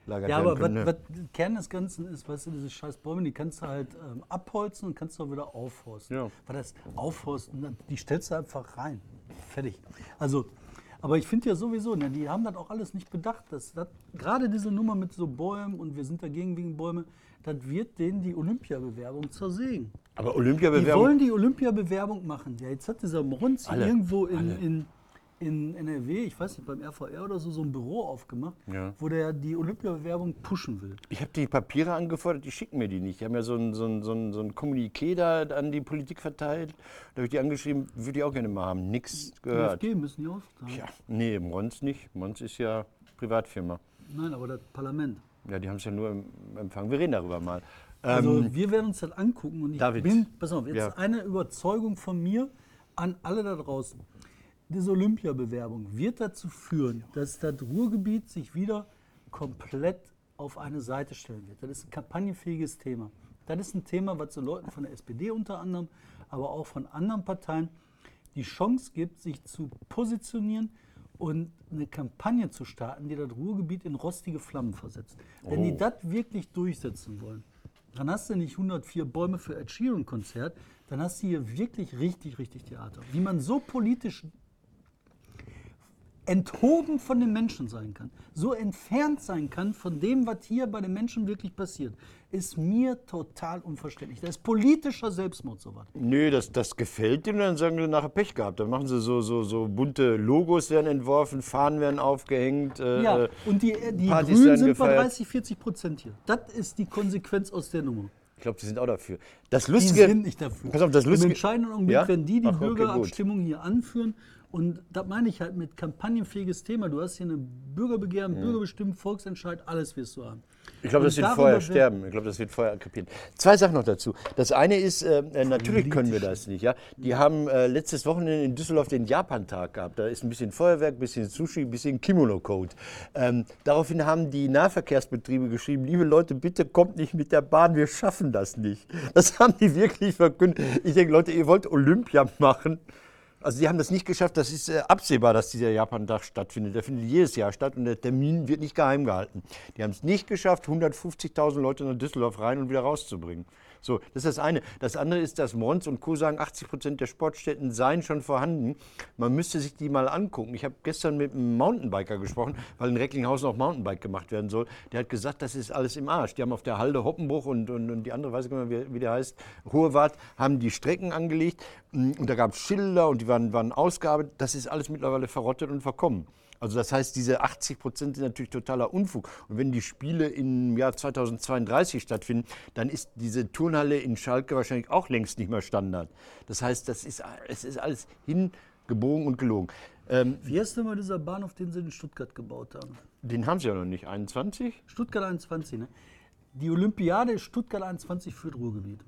Ja, 0.06 0.28
werden 0.28 0.32
aber 0.32 0.60
was, 0.60 0.70
ne? 0.70 0.86
was 0.86 0.96
Kern 1.34 1.56
des 1.56 1.68
Ganzen 1.68 2.06
ist, 2.06 2.26
weißt 2.26 2.46
du, 2.46 2.52
diese 2.52 2.70
scheiß 2.70 2.96
Bäume, 2.96 3.22
die 3.22 3.32
kannst 3.32 3.60
du 3.60 3.66
halt 3.66 3.88
ähm, 3.96 4.24
abholzen 4.30 4.88
und 4.88 4.94
kannst 4.94 5.18
du 5.18 5.24
auch 5.24 5.30
wieder 5.30 5.54
aufforsten. 5.54 6.16
Ja. 6.16 6.30
Weil 6.46 6.56
das 6.56 6.72
Aufforsten, 6.96 7.76
die 7.90 7.96
stellst 7.96 8.30
du 8.30 8.36
einfach 8.36 8.78
rein. 8.78 9.02
Fertig. 9.52 9.78
Also, 10.18 10.46
aber 11.00 11.18
ich 11.18 11.26
finde 11.26 11.48
ja 11.50 11.54
sowieso, 11.54 11.94
ne, 11.94 12.08
die 12.10 12.28
haben 12.28 12.44
das 12.44 12.56
auch 12.56 12.70
alles 12.70 12.94
nicht 12.94 13.10
bedacht. 13.10 13.44
Dass, 13.50 13.72
das, 13.72 13.88
gerade 14.14 14.48
diese 14.48 14.70
Nummer 14.70 14.94
mit 14.94 15.12
so 15.12 15.26
Bäumen 15.26 15.74
und 15.78 15.96
wir 15.96 16.04
sind 16.04 16.22
dagegen 16.22 16.56
wegen 16.56 16.76
Bäume, 16.76 17.04
das 17.42 17.56
wird 17.68 17.98
denen 17.98 18.22
die 18.22 18.36
Olympiabewerbung 18.36 19.30
zersägen. 19.30 19.90
Aber 20.14 20.30
Die 20.32 20.38
Olympiabewerbung. 20.38 21.02
wollen 21.02 21.18
die 21.18 21.32
Olympiabewerbung 21.32 22.26
machen. 22.26 22.56
Ja, 22.60 22.68
jetzt 22.68 22.88
hat 22.88 23.02
dieser 23.02 23.22
Alle, 23.68 23.86
irgendwo 23.86 24.26
in, 24.26 24.62
in, 24.62 24.86
in 25.46 25.74
NRW, 25.74 26.24
ich 26.24 26.38
weiß 26.38 26.58
nicht, 26.58 26.66
beim 26.66 26.80
RVR 26.82 27.24
oder 27.24 27.38
so, 27.38 27.50
so 27.50 27.62
ein 27.62 27.72
Büro 27.72 28.02
aufgemacht, 28.02 28.54
Ja. 28.72 28.94
wo 28.98 29.08
der 29.08 29.32
die 29.32 29.56
Olympiabewerbung 29.56 30.34
pushen 30.42 30.80
will. 30.80 30.96
Ich 31.08 31.20
habe 31.20 31.30
die 31.34 31.46
Papiere 31.46 31.92
angefordert, 31.94 32.44
die 32.44 32.50
schicken 32.52 32.78
mir 32.78 32.88
die 32.88 33.00
nicht. 33.00 33.20
Die 33.20 33.24
haben 33.24 33.34
ja 33.34 33.42
so 33.42 33.54
ein, 33.56 33.74
so 33.74 33.84
ein, 33.84 34.02
so 34.02 34.12
ein, 34.12 34.32
so 34.32 34.40
ein 34.40 34.54
Kommuniqué 34.54 35.14
da 35.14 35.42
an 35.42 35.72
die 35.72 35.80
Politik 35.80 36.20
verteilt. 36.20 36.74
Da 37.14 37.20
habe 37.20 37.24
ich 37.24 37.30
die 37.30 37.38
angeschrieben, 37.40 37.88
würde 37.94 38.18
ich 38.20 38.24
auch 38.24 38.32
gerne 38.32 38.48
mal 38.48 38.66
haben. 38.66 38.90
Nix 38.90 39.32
gehört. 39.42 39.82
DFG 39.82 39.94
müssen 39.96 40.22
die 40.22 40.28
aufteilen. 40.28 40.74
Ja, 40.78 40.84
nee, 41.08 41.38
Mons 41.38 41.82
nicht. 41.82 42.14
Mons 42.14 42.40
ist 42.40 42.58
ja 42.58 42.86
Privatfirma. 43.16 43.80
Nein, 44.14 44.32
aber 44.34 44.46
das 44.46 44.60
Parlament. 44.72 45.18
Ja, 45.48 45.58
die 45.58 45.68
haben 45.68 45.76
es 45.76 45.84
ja 45.84 45.90
nur 45.90 46.10
im 46.10 46.24
Empfang. 46.56 46.90
Wir 46.90 46.98
reden 47.00 47.12
darüber 47.12 47.40
mal. 47.40 47.62
Also 48.00 48.38
Ähm, 48.38 48.54
wir 48.54 48.70
werden 48.70 48.86
uns 48.86 49.00
das 49.00 49.12
angucken 49.12 49.62
und 49.62 49.72
ich 49.74 49.78
David. 49.78 50.02
bin, 50.04 50.26
pass 50.38 50.52
auf, 50.52 50.66
jetzt 50.66 50.76
Ja. 50.76 50.88
eine 50.96 51.22
Überzeugung 51.22 51.96
von 51.96 52.20
mir 52.22 52.48
an 52.96 53.16
alle 53.22 53.42
da 53.42 53.54
draußen. 53.56 53.98
Diese 54.74 54.90
Olympiabewerbung 54.92 55.94
wird 55.96 56.20
dazu 56.20 56.48
führen, 56.48 57.04
dass 57.12 57.38
das 57.38 57.60
Ruhrgebiet 57.60 58.30
sich 58.30 58.54
wieder 58.54 58.86
komplett 59.30 60.00
auf 60.38 60.56
eine 60.56 60.80
Seite 60.80 61.14
stellen 61.14 61.46
wird. 61.46 61.62
Das 61.62 61.68
ist 61.70 61.86
ein 61.86 61.90
kampagnenfähiges 61.90 62.78
Thema. 62.78 63.10
Das 63.44 63.58
ist 63.60 63.74
ein 63.74 63.84
Thema, 63.84 64.18
was 64.18 64.32
so 64.32 64.40
Leuten 64.40 64.70
von 64.70 64.84
der 64.84 64.92
SPD 64.92 65.30
unter 65.30 65.58
anderem, 65.58 65.88
aber 66.30 66.48
auch 66.50 66.66
von 66.66 66.86
anderen 66.86 67.22
Parteien 67.22 67.68
die 68.34 68.42
Chance 68.44 68.92
gibt, 68.94 69.20
sich 69.20 69.44
zu 69.44 69.68
positionieren 69.90 70.70
und 71.18 71.52
eine 71.70 71.86
Kampagne 71.86 72.48
zu 72.48 72.64
starten, 72.64 73.08
die 73.08 73.16
das 73.16 73.30
Ruhrgebiet 73.36 73.84
in 73.84 73.94
rostige 73.94 74.38
Flammen 74.38 74.72
versetzt. 74.72 75.18
Wenn 75.42 75.64
die 75.64 75.72
Oh. 75.72 75.76
das 75.76 75.94
wirklich 76.10 76.48
durchsetzen 76.48 77.20
wollen, 77.20 77.44
dann 77.94 78.08
hast 78.08 78.30
du 78.30 78.36
nicht 78.36 78.52
104 78.56 79.04
Bäume 79.04 79.38
für 79.38 79.54
Ed 79.54 79.70
Sheeran 79.70 80.06
Konzert, 80.06 80.56
dann 80.88 81.02
hast 81.02 81.22
du 81.22 81.26
hier 81.26 81.58
wirklich 81.58 81.98
richtig, 81.98 82.38
richtig 82.38 82.64
Theater. 82.64 83.02
Wie 83.12 83.20
man 83.20 83.38
so 83.38 83.60
politisch 83.60 84.24
enthoben 86.26 86.98
von 86.98 87.18
den 87.20 87.32
Menschen 87.32 87.66
sein 87.68 87.94
kann, 87.94 88.10
so 88.32 88.52
entfernt 88.52 89.20
sein 89.20 89.50
kann 89.50 89.74
von 89.74 89.98
dem, 89.98 90.26
was 90.26 90.38
hier 90.44 90.66
bei 90.68 90.80
den 90.80 90.92
Menschen 90.92 91.26
wirklich 91.26 91.54
passiert, 91.56 91.94
ist 92.30 92.56
mir 92.56 93.04
total 93.06 93.60
unverständlich. 93.60 94.20
Das 94.20 94.30
ist 94.30 94.42
politischer 94.42 95.10
Selbstmord 95.10 95.60
sowas. 95.60 95.86
nö, 95.94 96.30
das, 96.30 96.50
das 96.52 96.76
gefällt 96.76 97.26
denen, 97.26 97.40
dann 97.40 97.56
sagen 97.56 97.76
sie 97.76 97.88
nachher 97.88 98.08
Pech 98.08 98.34
gehabt. 98.34 98.60
Dann 98.60 98.70
machen 98.70 98.86
sie 98.86 99.00
so, 99.00 99.20
so, 99.20 99.42
so 99.42 99.66
bunte 99.68 100.16
Logos 100.16 100.70
werden 100.70 100.86
entworfen, 100.86 101.42
Fahnen 101.42 101.80
werden 101.80 101.98
aufgehängt. 101.98 102.78
Äh, 102.80 103.02
Ja, 103.02 103.24
äh, 103.24 103.28
und 103.46 103.60
die, 103.62 103.76
die 103.94 104.06
Partys 104.08 104.38
Grünen 104.40 104.56
sind 104.56 104.66
bei 104.66 104.72
gefeiert. 104.72 105.04
30, 105.04 105.26
40 105.28 105.58
Prozent 105.58 106.00
hier. 106.00 106.12
Das 106.24 106.38
ist 106.56 106.78
die 106.78 106.86
Konsequenz 106.86 107.52
aus 107.52 107.68
der 107.70 107.82
Nummer. 107.82 108.04
ich 108.36 108.42
glaube, 108.42 108.58
die 108.60 108.66
sind 108.66 108.78
auch 108.78 108.86
dafür. 108.86 109.18
Das 109.50 109.66
Die 109.66 109.72
Lustige. 109.72 110.06
sind 110.06 110.22
nicht 110.22 110.40
dafür. 110.40 110.70
Pass 110.70 110.82
auf, 110.82 110.90
das 110.90 111.04
Im 111.04 111.10
Lustige. 111.10 111.32
entscheidenden 111.32 111.72
Augenblick, 111.72 111.94
Ja? 111.94 112.08
wenn 112.08 112.24
die 112.24 112.40
die 112.40 112.46
Ach, 112.46 112.54
okay, 112.56 112.66
gut. 112.68 112.76
Bürgerabstimmung 112.78 113.40
hier 113.42 113.60
anführen, 113.60 114.14
und 114.52 114.82
das 114.90 115.06
meine 115.06 115.28
ich 115.30 115.40
halt 115.40 115.56
mit 115.56 115.76
kampagnenfähiges 115.76 116.62
Thema. 116.62 116.88
Du 116.88 117.00
hast 117.00 117.16
hier 117.16 117.26
eine 117.26 117.38
Bürgerbegehren, 117.38 118.34
Bürgerbestimmt, 118.34 118.98
Volksentscheid, 118.98 119.66
alles 119.66 119.96
wirst 119.96 120.16
du 120.16 120.26
haben. 120.26 120.42
Ich 120.82 120.90
glaube, 120.90 121.06
das 121.06 121.16
wird 121.16 121.28
vorher 121.28 121.60
sterben. 121.60 122.04
Ich 122.04 122.10
glaube, 122.10 122.26
das 122.26 122.38
wird 122.38 122.50
vorher 122.50 122.76
krepieren. 122.76 123.08
Zwei 123.36 123.56
Sachen 123.56 123.74
noch 123.74 123.84
dazu. 123.84 124.14
Das 124.36 124.52
eine 124.52 124.76
ist, 124.76 125.02
äh, 125.02 125.22
äh, 125.32 125.44
natürlich 125.44 125.90
können 125.90 126.12
wir 126.12 126.20
das 126.20 126.46
nicht. 126.48 126.62
Ja? 126.62 126.74
Die 126.96 127.14
haben 127.14 127.48
äh, 127.48 127.66
letztes 127.66 128.04
Wochenende 128.04 128.44
in 128.44 128.54
Düsseldorf 128.54 128.88
den 128.88 129.06
Japantag 129.06 129.74
gehabt. 129.74 129.98
Da 129.98 130.06
ist 130.06 130.22
ein 130.22 130.28
bisschen 130.28 130.52
Feuerwerk, 130.52 130.96
ein 130.96 131.00
bisschen 131.00 131.28
Sushi, 131.28 131.62
ein 131.62 131.70
bisschen 131.70 132.00
Kimono-Code. 132.00 132.74
Ähm, 133.14 133.44
daraufhin 133.64 134.04
haben 134.04 134.30
die 134.30 134.48
Nahverkehrsbetriebe 134.48 135.48
geschrieben, 135.48 135.84
liebe 135.84 136.04
Leute, 136.04 136.34
bitte 136.34 136.64
kommt 136.64 136.96
nicht 136.96 137.14
mit 137.14 137.32
der 137.32 137.42
Bahn, 137.42 137.74
wir 137.74 137.86
schaffen 137.86 138.32
das 138.32 138.56
nicht. 138.56 138.86
Das 139.14 139.38
haben 139.38 139.54
die 139.60 139.74
wirklich 139.74 140.16
verkündet. 140.16 140.64
Ich 140.84 140.94
denke, 140.94 141.12
Leute, 141.12 141.32
ihr 141.32 141.46
wollt 141.46 141.66
Olympia 141.66 142.28
machen. 142.38 142.78
Also 143.42 143.60
die 143.60 143.68
haben 143.68 143.78
das 143.78 143.90
nicht 143.90 144.06
geschafft. 144.06 144.36
Das 144.36 144.50
ist 144.50 144.68
äh, 144.68 144.82
absehbar, 144.88 145.34
dass 145.34 145.50
dieser 145.50 145.70
Japan-Tag 145.70 146.24
stattfindet. 146.24 146.74
Der 146.74 146.82
findet 146.82 147.06
jedes 147.06 147.36
Jahr 147.36 147.52
statt 147.52 147.76
und 147.76 147.84
der 147.84 148.00
Termin 148.00 148.48
wird 148.48 148.60
nicht 148.60 148.74
geheim 148.74 149.04
gehalten. 149.04 149.42
Die 149.76 149.82
haben 149.82 149.90
es 149.90 150.02
nicht 150.02 150.26
geschafft, 150.26 150.66
150.000 150.66 151.60
Leute 151.60 151.84
nach 151.84 151.96
Düsseldorf 151.96 152.38
rein 152.38 152.58
und 152.58 152.68
wieder 152.68 152.80
rauszubringen. 152.80 153.44
So, 153.82 153.98
das 154.14 154.24
ist 154.24 154.38
das 154.38 154.38
eine. 154.38 154.62
Das 154.78 154.96
andere 154.96 155.20
ist, 155.20 155.40
dass 155.40 155.54
Mons 155.54 155.88
und 155.88 156.00
Co. 156.00 156.14
sagen, 156.14 156.38
80 156.38 156.68
Prozent 156.68 157.00
der 157.00 157.06
Sportstätten 157.06 157.72
seien 157.72 158.02
schon 158.02 158.22
vorhanden. 158.22 158.76
Man 159.16 159.34
müsste 159.34 159.58
sich 159.58 159.74
die 159.74 159.88
mal 159.88 160.08
angucken. 160.08 160.54
Ich 160.54 160.64
habe 160.64 160.76
gestern 160.84 161.16
mit 161.16 161.32
einem 161.32 161.56
Mountainbiker 161.56 162.18
gesprochen, 162.18 162.56
weil 162.78 162.90
in 162.90 162.96
Recklinghausen 162.96 163.48
auch 163.48 163.56
Mountainbike 163.56 164.00
gemacht 164.00 164.30
werden 164.30 164.50
soll. 164.50 164.66
Der 164.92 165.00
hat 165.00 165.08
gesagt, 165.08 165.42
das 165.42 165.56
ist 165.56 165.72
alles 165.72 165.96
im 165.96 166.08
Arsch. 166.08 166.34
Die 166.34 166.42
haben 166.42 166.52
auf 166.52 166.62
der 166.62 166.78
Halde 166.78 167.02
Hoppenbruch 167.02 167.46
und, 167.46 167.70
und, 167.70 167.90
und 167.90 168.04
die 168.04 168.12
andere, 168.12 168.32
weiß 168.32 168.46
ich 168.46 168.52
nicht 168.52 168.68
mehr, 168.68 168.94
wie, 168.94 169.00
der 169.00 169.10
heißt, 169.12 169.36
Hohewart, 169.72 170.16
haben 170.36 170.60
die 170.60 170.70
Strecken 170.70 171.12
angelegt. 171.12 171.64
Und 171.92 172.30
da 172.30 172.36
gab 172.36 172.52
es 172.52 172.58
Schilder 172.58 173.08
und 173.08 173.20
die 173.20 173.26
waren, 173.26 173.52
waren 173.52 173.72
ausgearbeitet. 173.72 174.34
Das 174.38 174.54
ist 174.54 174.68
alles 174.68 174.90
mittlerweile 174.90 175.26
verrottet 175.26 175.70
und 175.70 175.80
verkommen. 175.80 176.28
Also 176.62 176.76
das 176.78 176.92
heißt, 176.92 177.16
diese 177.16 177.40
80 177.40 177.80
Prozent 177.80 178.14
sind 178.14 178.24
natürlich 178.24 178.50
totaler 178.50 178.94
Unfug. 178.94 179.28
Und 179.48 179.58
wenn 179.58 179.72
die 179.72 179.82
Spiele 179.82 180.28
im 180.28 180.78
Jahr 180.78 180.96
2032 180.96 182.00
stattfinden, 182.00 182.46
dann 182.74 182.88
ist 182.88 183.10
diese 183.16 183.50
Turnhalle 183.50 183.98
in 183.98 184.16
Schalke 184.16 184.54
wahrscheinlich 184.54 184.88
auch 184.88 185.08
längst 185.08 185.40
nicht 185.40 185.50
mehr 185.50 185.60
Standard. 185.60 186.08
Das 186.46 186.62
heißt, 186.62 186.88
das 186.88 187.02
ist, 187.02 187.20
es 187.48 187.64
ist 187.64 187.78
alles 187.78 188.06
hingebogen 188.26 189.26
und 189.26 189.38
gelogen. 189.38 189.66
Ähm, 190.08 190.38
Wie 190.44 190.60
heißt 190.60 190.76
denn 190.76 190.84
mal 190.84 190.94
dieser 190.94 191.18
Bahnhof, 191.18 191.52
den 191.54 191.72
sie 191.72 191.80
in 191.80 191.90
Stuttgart 191.90 192.32
gebaut 192.32 192.76
haben? 192.76 192.96
den 193.22 193.46
haben 193.46 193.58
sie 193.58 193.66
ja 193.66 193.74
noch 193.74 193.84
nicht. 193.84 194.06
21? 194.06 194.84
Stuttgart 194.86 195.24
21, 195.24 195.80
ne? 195.80 195.88
Die 196.54 196.70
Olympiade 196.70 197.32
ist 197.32 197.42
Stuttgart 197.42 197.82
21 197.82 198.34
für 198.34 198.52
das 198.52 198.60
Ruhrgebiet. 198.60 199.00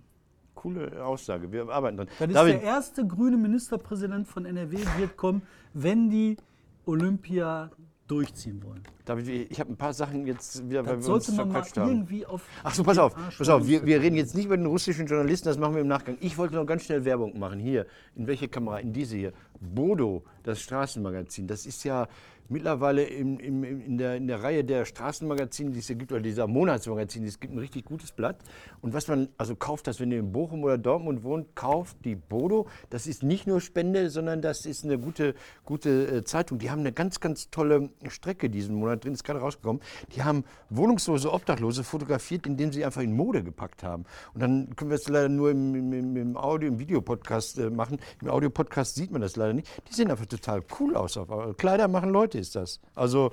Coole 0.56 1.04
Aussage. 1.04 1.52
Wir 1.52 1.68
arbeiten 1.68 1.98
dran. 1.98 2.08
Das 2.18 2.28
ist 2.28 2.34
David, 2.34 2.54
der 2.54 2.62
erste 2.62 3.06
grüne 3.06 3.36
Ministerpräsident 3.36 4.26
von 4.26 4.44
NRW, 4.44 4.78
wird 4.96 5.16
kommen, 5.16 5.42
wenn 5.72 6.10
die 6.10 6.36
Olympia 6.86 7.70
durchziehen 8.06 8.62
wollen. 8.62 8.82
David, 9.06 9.50
ich 9.50 9.58
habe 9.60 9.72
ein 9.72 9.76
paar 9.76 9.94
Sachen 9.94 10.26
jetzt 10.26 10.68
wieder, 10.68 10.84
weil 10.84 10.96
Das 10.96 11.06
wir 11.06 11.14
uns 11.14 11.26
sollte 11.26 11.38
man 11.38 11.48
mal 11.48 11.54
verquatscht 11.54 11.78
haben. 11.78 11.90
irgendwie 11.90 12.26
auf. 12.26 12.42
Ach 12.62 12.74
so, 12.74 12.84
pass 12.84 12.98
auf, 12.98 13.14
pass 13.14 13.48
auf. 13.48 13.66
Wir, 13.66 13.84
wir 13.86 14.00
reden 14.00 14.16
jetzt 14.16 14.34
nicht 14.34 14.44
über 14.44 14.58
den 14.58 14.66
russischen 14.66 15.06
Journalisten, 15.06 15.48
das 15.48 15.56
machen 15.56 15.74
wir 15.74 15.80
im 15.80 15.88
Nachgang. 15.88 16.18
Ich 16.20 16.36
wollte 16.36 16.54
noch 16.54 16.66
ganz 16.66 16.84
schnell 16.84 17.04
Werbung 17.06 17.38
machen. 17.38 17.58
Hier, 17.58 17.86
in 18.14 18.26
welche 18.26 18.48
Kamera? 18.48 18.78
In 18.78 18.92
diese 18.92 19.16
hier. 19.16 19.32
Bodo, 19.58 20.22
das 20.42 20.60
Straßenmagazin. 20.60 21.46
Das 21.46 21.64
ist 21.64 21.82
ja 21.84 22.06
mittlerweile 22.48 23.04
im, 23.04 23.38
im- 23.38 23.64
in, 23.64 23.98
der, 23.98 24.16
in 24.16 24.26
der 24.26 24.42
Reihe 24.42 24.64
der 24.64 24.84
Straßenmagazine, 24.84 25.70
die 25.70 25.78
es 25.78 25.86
hier 25.86 25.96
gibt, 25.96 26.12
oder 26.12 26.20
dieser 26.20 26.46
Monatsmagazine, 26.46 27.26
es 27.26 27.40
gibt 27.40 27.54
ein 27.54 27.58
richtig 27.58 27.84
gutes 27.84 28.12
Blatt. 28.12 28.36
Und 28.80 28.92
was 28.94 29.08
man 29.08 29.28
also 29.38 29.56
kauft, 29.56 29.86
das, 29.86 30.00
wenn 30.00 30.10
ihr 30.12 30.18
in 30.18 30.32
Bochum 30.32 30.62
oder 30.64 30.78
Dortmund 30.78 31.22
wohnt, 31.22 31.54
kauft 31.56 31.96
die 32.04 32.14
Bodo. 32.16 32.66
Das 32.90 33.06
ist 33.06 33.22
nicht 33.22 33.46
nur 33.46 33.60
Spende, 33.60 34.10
sondern 34.10 34.42
das 34.42 34.66
ist 34.66 34.84
eine 34.84 34.98
gute, 34.98 35.34
gute 35.64 36.06
äh, 36.18 36.24
Zeitung. 36.24 36.58
Die 36.58 36.70
haben 36.70 36.80
eine 36.80 36.92
ganz, 36.92 37.20
ganz 37.20 37.50
tolle 37.50 37.90
Strecke 38.08 38.50
diesen 38.50 38.74
Monat 38.76 39.04
drin, 39.04 39.12
ist 39.14 39.24
gerade 39.24 39.40
rausgekommen. 39.40 39.82
Die 40.14 40.22
haben 40.22 40.44
wohnungslose 40.70 41.32
Obdachlose 41.32 41.84
fotografiert, 41.84 42.46
indem 42.46 42.72
sie 42.72 42.84
einfach 42.84 43.02
in 43.02 43.14
Mode 43.16 43.42
gepackt 43.42 43.82
haben. 43.82 44.04
Und 44.34 44.40
dann 44.42 44.76
können 44.76 44.90
wir 44.90 44.96
es 44.96 45.08
leider 45.08 45.28
nur 45.28 45.50
im, 45.50 45.74
im, 45.74 46.16
im- 46.16 46.36
Audio, 46.36 46.68
im 46.68 46.78
Videopodcast 46.78 47.58
äh, 47.58 47.70
machen. 47.70 47.98
Im 48.20 48.28
Audiopodcast 48.28 48.96
sieht 48.96 49.10
man 49.12 49.20
das 49.22 49.36
leider 49.36 49.52
nicht. 49.54 49.68
Die 49.88 49.94
sehen 49.94 50.10
einfach 50.10 50.26
total 50.26 50.62
cool 50.80 50.96
aus. 50.96 51.16
Äh, 51.16 51.22
Kleider 51.56 51.88
machen 51.88 52.10
Leute 52.10 52.33
ist 52.38 52.56
das. 52.56 52.80
Also 52.94 53.30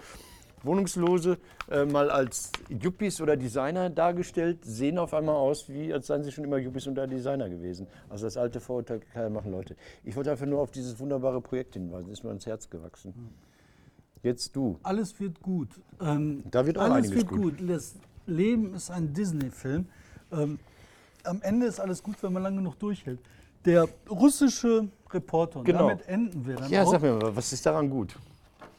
Wohnungslose 0.63 1.37
äh, 1.71 1.85
mal 1.85 2.11
als 2.11 2.51
Yuppies 2.69 3.19
oder 3.19 3.35
Designer 3.35 3.89
dargestellt, 3.89 4.59
sehen 4.63 4.99
auf 4.99 5.13
einmal 5.13 5.35
aus, 5.35 5.67
wie 5.69 5.91
als 5.91 6.07
seien 6.07 6.23
sie 6.23 6.31
schon 6.31 6.43
immer 6.43 6.57
Yuppies 6.57 6.87
oder 6.87 7.07
Designer 7.07 7.49
gewesen. 7.49 7.87
Also 8.09 8.25
das 8.25 8.37
alte 8.37 8.59
Vorurteil, 8.59 8.99
Kleider 8.99 9.29
machen 9.31 9.51
Leute. 9.51 9.75
Ich 10.03 10.15
wollte 10.15 10.29
einfach 10.31 10.45
nur 10.45 10.59
auf 10.59 10.69
dieses 10.71 10.99
wunderbare 10.99 11.41
Projekt 11.41 11.73
hinweisen, 11.73 12.11
ist 12.11 12.23
mir 12.23 12.29
ans 12.29 12.45
Herz 12.45 12.69
gewachsen. 12.69 13.13
Jetzt 14.23 14.55
du. 14.55 14.77
Alles 14.83 15.19
wird 15.19 15.41
gut. 15.41 15.69
Ähm, 15.99 16.43
Da 16.51 16.63
wird 16.65 16.77
auch 16.77 16.83
alles 16.83 17.07
einiges 17.07 17.15
wird 17.15 17.27
gut. 17.29 17.57
gut. 17.57 17.69
Das 17.69 17.95
Leben 18.27 18.75
ist 18.75 18.91
ein 18.91 19.11
Disney-Film. 19.13 19.87
Ähm, 20.31 20.59
am 21.23 21.41
Ende 21.41 21.65
ist 21.65 21.79
alles 21.79 22.03
gut, 22.03 22.21
wenn 22.21 22.33
man 22.33 22.43
lange 22.43 22.61
noch 22.61 22.75
durchhält. 22.75 23.19
Der 23.65 23.87
russische 24.09 24.87
Reporter, 25.11 25.59
und 25.59 25.65
Genau. 25.65 25.87
damit 25.89 26.07
enden 26.07 26.45
wir 26.45 26.55
dann 26.57 26.71
Ja, 26.71 26.83
auch. 26.83 26.91
sag 26.91 27.01
mir 27.01 27.13
mal, 27.13 27.35
was 27.35 27.51
ist 27.51 27.65
daran 27.65 27.89
gut? 27.89 28.15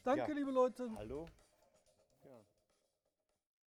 Danke, 0.07 0.29
Ja. 0.31 0.35
liebe 0.35 0.53
Leute. 0.53 0.89
Hallo? 0.95 1.27